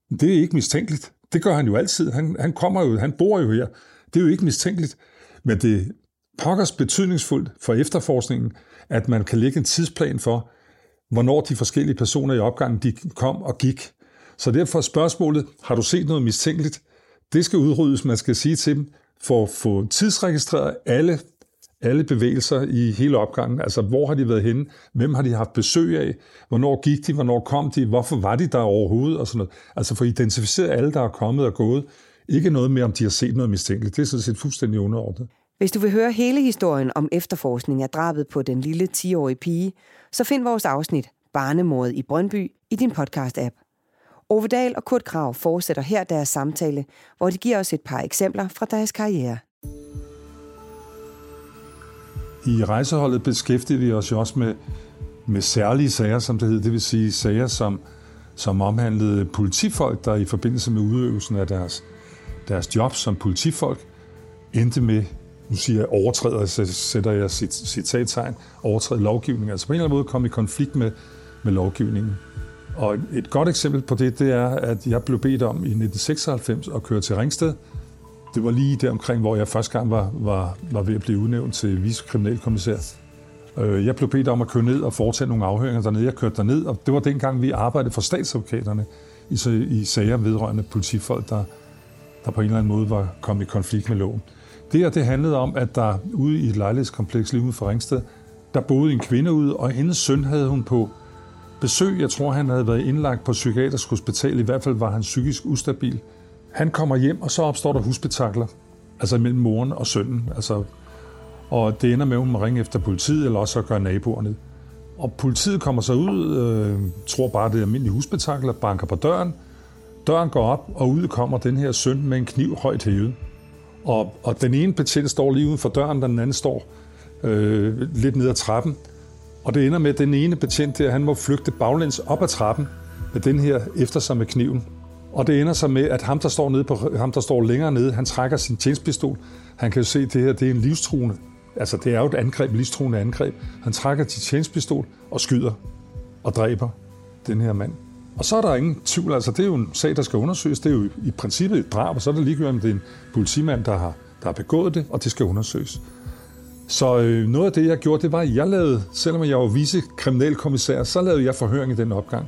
det 0.10 0.30
er 0.30 0.42
ikke 0.42 0.56
mistænkeligt. 0.56 1.14
Det 1.34 1.44
gør 1.44 1.56
han 1.56 1.68
jo 1.68 1.76
altid. 1.76 2.12
Han, 2.12 2.36
han 2.40 2.54
kommer 2.54 2.82
jo, 2.84 2.98
han 2.98 3.12
bor 3.12 3.40
jo 3.40 3.52
her. 3.52 3.68
Det 4.14 4.20
er 4.20 4.24
jo 4.24 4.32
ikke 4.32 4.46
mistænkeligt. 4.46 4.98
Men 5.44 5.58
det 5.58 5.92
pokkers 6.38 6.72
betydningsfuldt 6.72 7.50
for 7.62 7.74
efterforskningen, 7.74 8.52
at 8.90 9.10
man 9.10 9.24
kan 9.24 9.40
lægge 9.40 9.58
en 9.58 9.64
tidsplan 9.64 10.20
for, 10.20 10.50
hvornår 11.12 11.42
de 11.42 11.56
forskellige 11.56 11.96
personer 11.96 12.34
i 12.34 12.40
opgangen 12.40 12.80
de 12.80 12.94
kom 13.16 13.42
og 13.42 13.58
gik. 13.58 13.92
Så 14.38 14.52
derfor 14.52 14.82
spørgsmålet, 14.82 15.46
har 15.64 15.76
du 15.76 15.82
set 15.82 16.08
noget 16.08 16.24
mistænkeligt? 16.24 16.82
Det 17.34 17.46
skal 17.46 17.60
udryddes, 17.60 18.06
man 18.06 18.18
skal 18.18 18.36
sige 18.36 18.56
til 18.56 18.76
dem, 18.76 18.94
for 19.22 19.44
at 19.44 19.50
få 19.50 19.88
tidsregistreret 19.88 20.76
alle 20.86 21.20
alle 21.84 22.04
bevægelser 22.04 22.62
i 22.62 22.92
hele 22.92 23.18
opgangen. 23.18 23.62
Altså, 23.62 23.82
hvor 23.82 24.08
har 24.08 24.14
de 24.14 24.30
været 24.30 24.44
henne? 24.44 24.66
Hvem 24.94 25.14
har 25.14 25.22
de 25.22 25.34
haft 25.34 25.54
besøg 25.54 26.00
af? 26.00 26.16
Hvornår 26.50 26.82
gik 26.82 27.08
de? 27.08 27.14
Hvornår 27.14 27.40
kom 27.40 27.72
de? 27.72 27.86
Hvorfor 27.86 28.16
var 28.16 28.36
de 28.36 28.48
der 28.48 28.58
overhovedet? 28.60 29.18
Og 29.20 29.28
sådan 29.28 29.38
noget. 29.38 29.52
Altså, 29.76 29.96
for 29.96 30.06
at 30.06 30.10
identificere 30.10 30.70
alle, 30.70 30.92
der 30.92 31.02
er 31.02 31.08
kommet 31.08 31.46
og 31.46 31.54
gået. 31.54 31.86
Ikke 32.30 32.50
noget 32.50 32.72
med, 32.72 32.82
om 32.82 32.92
de 32.92 33.04
har 33.04 33.10
set 33.10 33.36
noget 33.36 33.50
mistænkeligt. 33.50 33.96
Det 33.96 34.02
er 34.02 34.06
sådan 34.06 34.22
set 34.22 34.38
fuldstændig 34.38 34.80
underordnet. 34.80 35.28
Hvis 35.58 35.72
du 35.72 35.80
vil 35.80 35.92
høre 35.92 36.12
hele 36.12 36.42
historien 36.42 36.92
om 36.96 37.10
efterforskning 37.12 37.84
af 37.84 37.90
drabet 37.90 38.28
på 38.28 38.42
den 38.42 38.62
lille 38.62 38.88
10-årige 38.98 39.36
pige, 39.36 39.74
så 40.12 40.24
find 40.24 40.44
vores 40.44 40.66
afsnit 40.66 41.10
Barnemordet 41.34 41.94
i 41.94 42.04
Brøndby 42.04 42.52
i 42.70 42.76
din 42.76 42.92
podcast-app. 42.92 43.64
Ove 44.30 44.48
Dahl 44.48 44.74
og 44.78 44.86
Kurt 44.86 45.04
Krav 45.04 45.34
fortsætter 45.34 45.82
her 45.82 46.04
deres 46.04 46.30
samtale, 46.30 46.86
hvor 47.18 47.30
de 47.30 47.38
giver 47.38 47.60
os 47.60 47.74
et 47.74 47.82
par 47.82 48.00
eksempler 48.00 48.48
fra 48.48 48.66
deres 48.72 48.92
karriere. 48.92 49.38
I 52.46 52.64
rejseholdet 52.64 53.24
beskæftiger 53.24 53.80
vi 53.80 53.92
os 53.92 54.12
jo 54.12 54.20
også 54.20 54.40
med, 54.40 54.56
med 55.28 55.42
særlige 55.42 55.92
sager, 55.92 56.20
som 56.20 56.40
det 56.40 56.48
hedder, 56.48 56.64
det 56.64 56.72
vil 56.72 56.82
sige 56.82 57.12
sager, 57.12 57.48
som, 57.48 57.80
som 58.36 58.62
omhandlede 58.62 59.26
politifolk, 59.26 60.06
der 60.06 60.16
i 60.16 60.26
forbindelse 60.26 60.72
med 60.72 60.82
udøvelsen 60.82 61.36
af 61.36 61.48
deres, 61.48 61.84
deres 62.48 62.76
job 62.76 62.94
som 62.94 63.16
politifolk 63.16 63.80
endte 64.54 64.82
med, 64.82 65.04
nu 65.54 65.58
siger 65.58 65.80
jeg 65.80 65.88
overtræder, 65.90 66.46
så 66.46 66.66
sætter 66.66 67.12
jeg 67.12 67.32
cit, 67.32 67.54
citattegn, 67.54 68.36
overtræder 68.64 69.02
lovgivningen, 69.02 69.50
altså 69.50 69.68
på 69.68 69.74
en 69.74 69.76
eller 69.76 69.86
anden 69.86 69.96
måde 69.96 70.04
komme 70.04 70.28
i 70.28 70.30
konflikt 70.30 70.76
med, 70.76 70.92
med 71.44 71.54
lovgivningen. 71.54 72.16
Og 72.76 72.98
et 73.14 73.30
godt 73.30 73.50
eksempel 73.50 73.82
på 73.82 73.96
det, 73.96 74.20
det 74.20 74.32
er, 74.32 74.48
at 74.48 74.88
jeg 74.88 75.04
blev 75.04 75.20
bedt 75.20 75.44
om 75.44 75.56
i 75.56 75.74
1996 75.74 76.68
at 76.76 76.84
køre 76.84 77.02
til 77.02 77.16
Ringsted, 77.16 77.54
det 78.36 78.44
var 78.44 78.52
lige 78.52 78.76
der 78.76 78.92
omkring, 78.92 79.22
hvor 79.22 79.36
jeg 79.36 79.48
første 79.48 79.78
gang 79.78 79.92
var, 79.92 80.12
var, 80.14 80.58
var 80.72 80.82
ved 80.82 80.96
at 80.96 81.02
blive 81.02 81.20
udnævnt 81.20 81.54
til 81.54 81.84
vicekriminalkommissær. 81.84 82.78
Øh, 83.58 83.86
jeg 83.86 83.96
blev 83.96 84.10
bedt 84.10 84.28
om 84.28 84.42
at 84.42 84.48
køre 84.48 84.64
ned 84.64 84.82
og 84.82 84.94
foretage 84.94 85.28
nogle 85.28 85.46
afhøringer 85.46 85.82
dernede. 85.82 86.06
Jeg 86.06 86.16
kørte 86.16 86.36
derned, 86.36 86.66
og 86.66 86.82
det 86.86 86.94
var 86.94 87.00
dengang, 87.00 87.42
vi 87.42 87.52
arbejdede 87.52 87.94
for 87.94 88.02
statsadvokaterne 88.02 88.86
i, 89.30 89.38
i 89.70 89.86
sager 89.86 90.18
vedrørende 90.18 90.64
politifolk, 90.64 91.30
der, 91.30 91.44
der 92.26 92.32
på 92.32 92.42
en 92.42 92.46
eller 92.46 92.58
anden 92.58 92.72
måde 92.74 92.90
var 92.90 93.16
kommet 93.22 93.44
i 93.44 93.48
konflikt 93.48 93.90
med 93.90 93.98
loven. 93.98 94.22
Det 94.74 94.82
her, 94.82 94.90
det 94.90 95.06
handlede 95.06 95.38
om, 95.38 95.56
at 95.56 95.76
der 95.76 95.98
ude 96.14 96.40
i 96.40 96.50
et 96.50 96.56
lejlighedskompleks 96.56 97.34
lige 97.34 97.44
ude 97.44 97.54
for 97.54 97.70
Ringsted, 97.70 98.02
der 98.54 98.62
boede 98.62 98.94
en 98.94 99.00
kvinde 99.00 99.34
ud, 99.34 99.50
og 99.50 99.70
hendes 99.70 99.98
søn 99.98 100.24
havde 100.24 100.48
hun 100.48 100.64
på 100.64 100.90
besøg. 101.62 102.00
Jeg 102.00 102.10
tror, 102.10 102.32
han 102.32 102.50
havde 102.50 102.68
været 102.68 102.80
indlagt 102.80 103.24
på 103.24 103.32
psykiatrisk 103.32 103.90
hospital. 103.90 104.40
I 104.40 104.44
hvert 104.44 104.64
fald 104.64 104.76
var 104.76 104.92
han 104.92 105.02
psykisk 105.02 105.46
ustabil. 105.46 106.00
Han 106.52 106.72
kommer 106.72 106.96
hjem, 106.96 107.22
og 107.22 107.32
så 107.32 107.44
opstår 107.44 107.74
der 107.74 107.80
husbetakler. 107.80 108.48
Altså 109.00 109.18
mellem 109.18 109.40
moren 109.40 109.72
og 109.72 109.88
sønnen. 109.88 110.30
Altså, 110.36 110.64
og 111.50 111.82
det 111.82 111.94
ender 111.94 112.06
med, 112.06 112.14
at 112.14 112.20
hun 112.20 112.32
må 112.32 112.44
ringe 112.44 112.62
efter 112.62 112.80
politiet, 112.80 113.26
eller 113.26 113.40
også 113.40 113.62
gør 113.62 113.78
naboerne. 113.78 114.36
Og 114.98 115.14
politiet 115.14 115.62
kommer 115.62 115.82
så 115.82 115.94
ud, 115.94 116.38
øh, 116.38 116.80
tror 117.08 117.28
bare, 117.28 117.50
det 117.50 117.58
er 117.58 117.62
almindelige 117.62 117.94
husbetakler, 117.94 118.54
banker 118.54 118.88
på 118.88 118.96
døren. 118.96 119.34
Døren 120.08 120.30
går 120.30 120.46
op, 120.46 120.72
og 120.76 120.90
ud 120.90 121.08
kommer 121.08 121.38
den 121.38 121.58
her 121.58 121.72
søn 121.72 122.08
med 122.08 122.18
en 122.18 122.26
kniv 122.26 122.56
højt 122.56 122.84
hævet. 122.84 123.14
Og, 123.86 124.14
og 124.24 124.42
den 124.42 124.54
ene 124.54 124.74
patient 124.74 125.10
står 125.10 125.32
lige 125.32 125.48
uden 125.48 125.58
for 125.58 125.70
døren, 125.70 126.02
den 126.02 126.20
anden 126.20 126.34
står 126.34 126.66
øh, 127.24 127.82
lidt 127.94 128.16
ned 128.16 128.30
ad 128.30 128.34
trappen. 128.34 128.78
Og 129.44 129.54
det 129.54 129.68
ender 129.68 129.80
med, 129.80 129.92
at 129.92 129.98
den 129.98 130.14
ene 130.14 130.36
patient 130.36 130.78
der, 130.78 130.92
han 130.92 131.04
må 131.04 131.14
flygte 131.14 131.52
baglæns 131.52 132.00
op 132.00 132.24
ad 132.24 132.28
trappen 132.28 132.68
med 133.14 133.22
den 133.22 133.40
her 133.40 133.60
efter 133.78 134.00
sig 134.00 134.18
med 134.18 134.26
kniven. 134.26 134.64
Og 135.14 135.28
det 135.28 135.42
ender 135.42 135.54
så 135.54 135.68
med, 135.68 135.84
at 135.84 136.02
ham, 136.02 136.20
der 136.20 136.30
står, 136.30 136.50
nede 136.50 136.64
på, 136.64 136.92
ham, 136.98 137.12
der 137.12 137.22
står 137.22 137.42
længere 137.42 137.72
nede, 137.72 137.94
han 137.94 138.06
trækker 138.06 138.38
sin 138.38 138.58
tjenestpistol. 138.58 139.18
Han 139.56 139.72
kan 139.72 139.80
jo 139.80 139.86
se, 139.86 140.00
at 140.00 140.14
det 140.14 140.22
her 140.22 140.34
det 140.34 140.48
er 140.48 140.52
en 140.52 140.58
livstruende. 140.58 141.16
Altså, 141.56 141.78
det 141.84 141.96
er 141.96 142.00
jo 142.00 142.06
et 142.06 142.14
angreb, 142.14 142.54
livstruende 142.54 143.00
angreb. 143.00 143.36
Han 143.64 143.74
trækker 143.74 144.08
sin 144.08 144.22
tjenestpistol 144.22 144.86
og 145.12 145.22
skyder 145.22 145.52
og 146.24 146.36
dræber 146.36 146.70
den 147.28 147.42
her 147.42 147.54
mand. 147.54 147.72
Og 148.18 148.26
så 148.26 148.38
er 148.38 148.42
der 148.42 148.56
ingen 148.56 148.82
tvivl, 148.86 149.14
altså 149.14 149.32
det 149.32 149.40
er 149.40 149.46
jo 149.46 149.56
en 149.56 149.70
sag, 149.74 149.96
der 149.96 150.02
skal 150.02 150.18
undersøges. 150.18 150.60
Det 150.60 150.70
er 150.70 150.74
jo 150.76 150.90
i 151.04 151.12
princippet 151.12 151.60
et 151.60 151.74
drab, 151.74 151.96
og 151.96 152.02
så 152.02 152.10
er 152.10 152.14
det 152.14 152.24
ligegyldigt, 152.24 152.50
om 152.50 152.60
det 152.60 152.70
er 152.70 152.74
en 152.74 152.82
politimand, 153.14 153.64
der 153.64 153.78
har, 153.78 153.94
der 154.22 154.26
har 154.26 154.34
begået 154.34 154.74
det, 154.74 154.86
og 154.90 155.04
det 155.04 155.12
skal 155.12 155.26
undersøges. 155.26 155.82
Så 156.68 157.00
øh, 157.00 157.28
noget 157.28 157.46
af 157.46 157.52
det, 157.52 157.68
jeg 157.68 157.78
gjorde, 157.78 158.02
det 158.02 158.12
var, 158.12 158.20
at 158.20 158.36
jeg 158.36 158.48
lavede, 158.48 158.84
selvom 158.94 159.24
jeg 159.24 159.38
var 159.38 159.48
vicekriminalkommissær, 159.48 160.84
så 160.84 161.02
lavede 161.02 161.26
jeg 161.26 161.36
forhøring 161.36 161.72
i 161.72 161.76
den 161.76 161.92
opgang. 161.92 162.28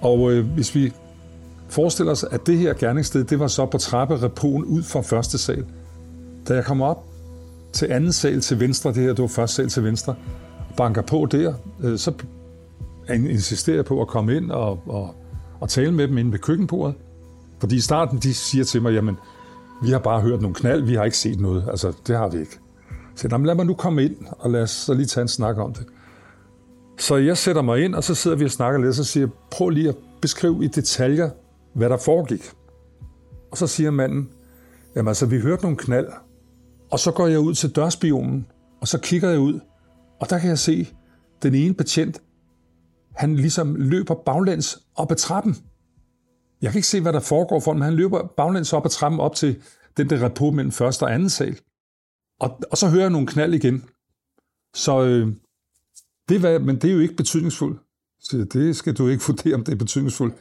Og 0.00 0.32
øh, 0.32 0.46
hvis 0.46 0.74
vi 0.74 0.92
forestiller 1.68 2.12
os, 2.12 2.24
at 2.24 2.46
det 2.46 2.58
her 2.58 2.74
gerningssted, 2.74 3.24
det 3.24 3.38
var 3.38 3.46
så 3.46 3.66
på 3.66 3.78
trapperepoen 3.78 4.64
ud 4.64 4.82
fra 4.82 5.00
første 5.00 5.38
sal. 5.38 5.64
Da 6.48 6.54
jeg 6.54 6.64
kom 6.64 6.82
op 6.82 7.04
til 7.72 7.86
anden 7.92 8.12
sal 8.12 8.40
til 8.40 8.60
venstre, 8.60 8.92
det 8.92 9.02
her, 9.02 9.08
det 9.08 9.22
var 9.22 9.28
første 9.28 9.56
sal 9.56 9.68
til 9.68 9.84
venstre, 9.84 10.14
banker 10.76 11.02
på 11.02 11.26
der, 11.30 11.54
øh, 11.82 11.98
så 11.98 12.12
insisterer 13.08 13.82
på 13.82 14.00
at 14.00 14.08
komme 14.08 14.36
ind 14.36 14.50
og, 14.50 14.82
og, 14.86 15.14
og 15.60 15.68
tale 15.68 15.92
med 15.92 16.08
dem 16.08 16.18
inde 16.18 16.32
ved 16.32 16.38
køkkenbordet. 16.38 16.94
Fordi 17.60 17.76
i 17.76 17.80
starten, 17.80 18.18
de 18.18 18.34
siger 18.34 18.64
til 18.64 18.82
mig, 18.82 18.92
jamen, 18.92 19.16
vi 19.82 19.90
har 19.90 19.98
bare 19.98 20.20
hørt 20.20 20.40
nogle 20.40 20.54
knald, 20.54 20.82
vi 20.82 20.94
har 20.94 21.04
ikke 21.04 21.16
set 21.16 21.40
noget. 21.40 21.64
Altså, 21.70 21.92
det 22.06 22.16
har 22.16 22.28
vi 22.28 22.38
ikke. 22.38 22.58
Så 23.16 23.28
lad 23.28 23.54
mig 23.54 23.66
nu 23.66 23.74
komme 23.74 24.04
ind, 24.04 24.16
og 24.30 24.50
lad 24.50 24.62
os 24.62 24.70
så 24.70 24.94
lige 24.94 25.06
tage 25.06 25.22
en 25.22 25.28
snak 25.28 25.58
om 25.58 25.72
det. 25.72 25.86
Så 26.98 27.16
jeg 27.16 27.36
sætter 27.38 27.62
mig 27.62 27.84
ind, 27.84 27.94
og 27.94 28.04
så 28.04 28.14
sidder 28.14 28.36
vi 28.36 28.44
og 28.44 28.50
snakker 28.50 28.80
lidt, 28.80 28.88
og 28.88 28.94
så 28.94 29.04
siger 29.04 29.26
jeg, 29.26 29.32
prøv 29.50 29.68
lige 29.68 29.88
at 29.88 29.96
beskrive 30.20 30.64
i 30.64 30.68
detaljer, 30.68 31.30
hvad 31.74 31.90
der 31.90 31.96
foregik. 31.96 32.50
Og 33.50 33.58
så 33.58 33.66
siger 33.66 33.90
manden, 33.90 34.28
jamen 34.96 35.08
altså, 35.08 35.26
vi 35.26 35.40
hørte 35.40 35.62
nogle 35.62 35.76
knald, 35.76 36.06
og 36.90 36.98
så 36.98 37.10
går 37.10 37.26
jeg 37.26 37.38
ud 37.38 37.54
til 37.54 37.70
dørspionen, 37.70 38.46
og 38.80 38.88
så 38.88 38.98
kigger 38.98 39.30
jeg 39.30 39.40
ud, 39.40 39.60
og 40.20 40.30
der 40.30 40.38
kan 40.38 40.48
jeg 40.48 40.58
se, 40.58 40.88
den 41.42 41.54
ene 41.54 41.74
betjent, 41.74 42.22
han 43.18 43.36
ligesom 43.36 43.74
løber 43.74 44.14
baglæns 44.14 44.78
op 44.94 45.10
ad 45.10 45.16
trappen. 45.16 45.56
Jeg 46.62 46.70
kan 46.70 46.78
ikke 46.78 46.88
se, 46.88 47.00
hvad 47.00 47.12
der 47.12 47.20
foregår 47.20 47.60
for 47.60 47.70
ham, 47.70 47.76
men 47.78 47.84
han 47.84 47.94
løber 47.94 48.26
baglæns 48.36 48.72
op 48.72 48.84
ad 48.84 48.90
trappen 48.90 49.20
op 49.20 49.34
til 49.34 49.62
den 49.96 50.10
der 50.10 50.24
rapport 50.24 50.54
mellem 50.54 50.72
første 50.72 51.02
og 51.02 51.14
anden 51.14 51.30
sal. 51.30 51.60
Og, 52.40 52.60
og 52.70 52.78
så 52.78 52.88
hører 52.88 53.02
jeg 53.02 53.10
nogle 53.10 53.26
knald 53.26 53.54
igen. 53.54 53.84
Så 54.74 55.04
øh, 55.04 55.32
det 56.28 56.42
var, 56.42 56.58
men 56.58 56.76
det 56.76 56.90
er 56.90 56.94
jo 56.94 57.00
ikke 57.00 57.14
betydningsfuldt. 57.14 57.80
Så 58.20 58.46
det 58.52 58.76
skal 58.76 58.94
du 58.94 59.08
ikke 59.08 59.24
vurdere, 59.28 59.54
om 59.54 59.64
det 59.64 59.72
er 59.72 59.76
betydningsfuldt. 59.76 60.34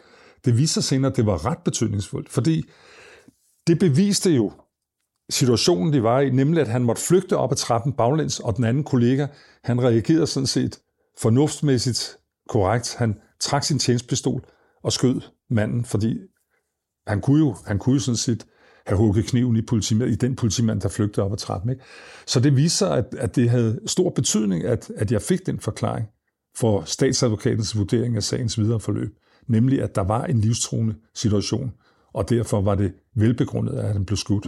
Det 0.46 0.58
viser 0.58 0.82
sig 0.82 0.84
senere, 0.84 1.12
at 1.12 1.18
det 1.18 1.26
var 1.26 1.46
ret 1.46 1.64
betydningsfuldt, 1.66 2.30
fordi 2.30 2.66
det 3.68 3.80
beviste 3.80 4.32
jo 4.32 4.52
situationen, 5.30 5.94
de 5.94 6.04
var 6.04 6.20
i, 6.20 6.30
nemlig 6.30 6.62
at 6.62 6.68
han 6.68 6.84
måtte 6.84 7.02
flygte 7.02 7.38
op 7.38 7.52
ad 7.52 7.58
trappen 7.58 7.94
baglæns, 7.94 8.40
og 8.40 8.56
den 8.56 8.64
anden 8.64 8.84
kollega, 8.84 9.28
han 9.64 9.84
reagerede 9.84 10.28
sådan 10.28 10.48
set 10.48 10.80
fornuftsmæssigt 11.22 12.18
korrekt. 12.50 12.96
Han 12.96 13.16
trak 13.40 13.64
sin 13.64 13.80
tjenestpistol 13.80 14.46
og 14.84 14.94
skød 14.94 15.22
manden, 15.50 15.86
fordi 15.86 16.18
han 17.08 17.22
kunne 17.22 17.40
jo, 17.40 17.56
han 17.66 17.80
kunne 17.80 17.94
jo 17.94 18.00
sådan 18.00 18.18
set 18.18 18.46
have 18.88 18.98
hugget 18.98 19.26
kniven 19.26 19.56
i, 19.56 19.62
politimand, 19.62 20.12
i 20.12 20.16
den 20.16 20.36
politimand, 20.36 20.82
der 20.82 20.90
flygtede 20.90 21.26
op 21.26 21.32
ad 21.32 21.38
trappen. 21.38 21.70
Ikke? 21.70 21.84
Så 22.26 22.40
det 22.40 22.56
viser, 22.56 22.88
at, 22.88 23.06
at 23.18 23.36
det 23.36 23.50
havde 23.50 23.80
stor 23.86 24.10
betydning, 24.10 24.66
at, 24.66 24.92
at 24.96 25.12
jeg 25.12 25.22
fik 25.22 25.46
den 25.46 25.60
forklaring 25.60 26.08
for 26.56 26.84
statsadvokatens 26.86 27.78
vurdering 27.78 28.16
af 28.16 28.24
sagens 28.24 28.60
videre 28.60 28.80
forløb, 28.80 29.18
nemlig 29.48 29.82
at 29.82 29.96
der 29.96 30.04
var 30.04 30.24
en 30.26 30.42
livstruende 30.42 30.96
situation, 31.16 31.72
og 32.14 32.30
derfor 32.30 32.62
var 32.62 32.76
det 32.76 32.94
velbegrundet, 33.16 33.74
at 33.74 33.94
han 33.94 34.06
blev 34.06 34.18
skudt. 34.18 34.48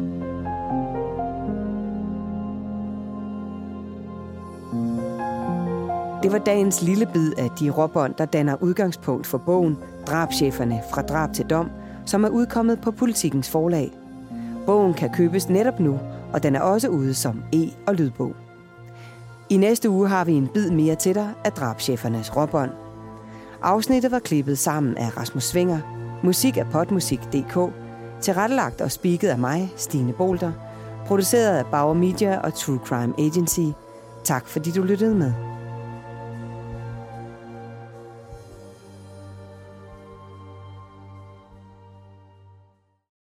Det 6.23 6.31
var 6.31 6.37
dagens 6.37 6.81
lille 6.81 7.05
bid 7.13 7.33
af 7.37 7.49
de 7.59 7.69
råbånd, 7.69 8.13
der 8.17 8.25
danner 8.25 8.55
udgangspunkt 8.61 9.27
for 9.27 9.37
bogen 9.37 9.77
Drabscheferne 10.07 10.81
fra 10.93 11.01
drab 11.01 11.33
til 11.33 11.45
dom, 11.45 11.69
som 12.05 12.23
er 12.23 12.29
udkommet 12.29 12.81
på 12.81 12.91
Politikens 12.91 13.49
forlag. 13.49 13.91
Bogen 14.65 14.93
kan 14.93 15.13
købes 15.13 15.49
netop 15.49 15.79
nu, 15.79 15.99
og 16.33 16.43
den 16.43 16.55
er 16.55 16.61
også 16.61 16.87
ude 16.87 17.13
som 17.13 17.43
e- 17.55 17.73
og 17.87 17.95
lydbog. 17.95 18.35
I 19.49 19.57
næste 19.57 19.89
uge 19.89 20.07
har 20.07 20.25
vi 20.25 20.33
en 20.33 20.47
bid 20.53 20.71
mere 20.71 20.95
til 20.95 21.15
dig 21.15 21.29
af 21.43 21.51
drabschefernes 21.51 22.35
råbånd. 22.35 22.71
Afsnittet 23.61 24.11
var 24.11 24.19
klippet 24.19 24.57
sammen 24.57 24.97
af 24.97 25.17
Rasmus 25.17 25.43
Svinger, 25.43 25.79
musik 26.23 26.57
af 26.57 26.65
potmusik.dk, 26.71 27.73
tilrettelagt 28.21 28.81
og 28.81 28.91
spiket 28.91 29.27
af 29.27 29.39
mig, 29.39 29.73
Stine 29.75 30.13
Bolter, 30.13 30.51
produceret 31.05 31.57
af 31.57 31.65
Bauer 31.65 31.93
Media 31.93 32.39
og 32.39 32.53
True 32.53 32.79
Crime 32.85 33.13
Agency. 33.19 33.75
Tak 34.23 34.47
fordi 34.47 34.71
du 34.71 34.83
lyttede 34.83 35.15
med. 35.15 35.58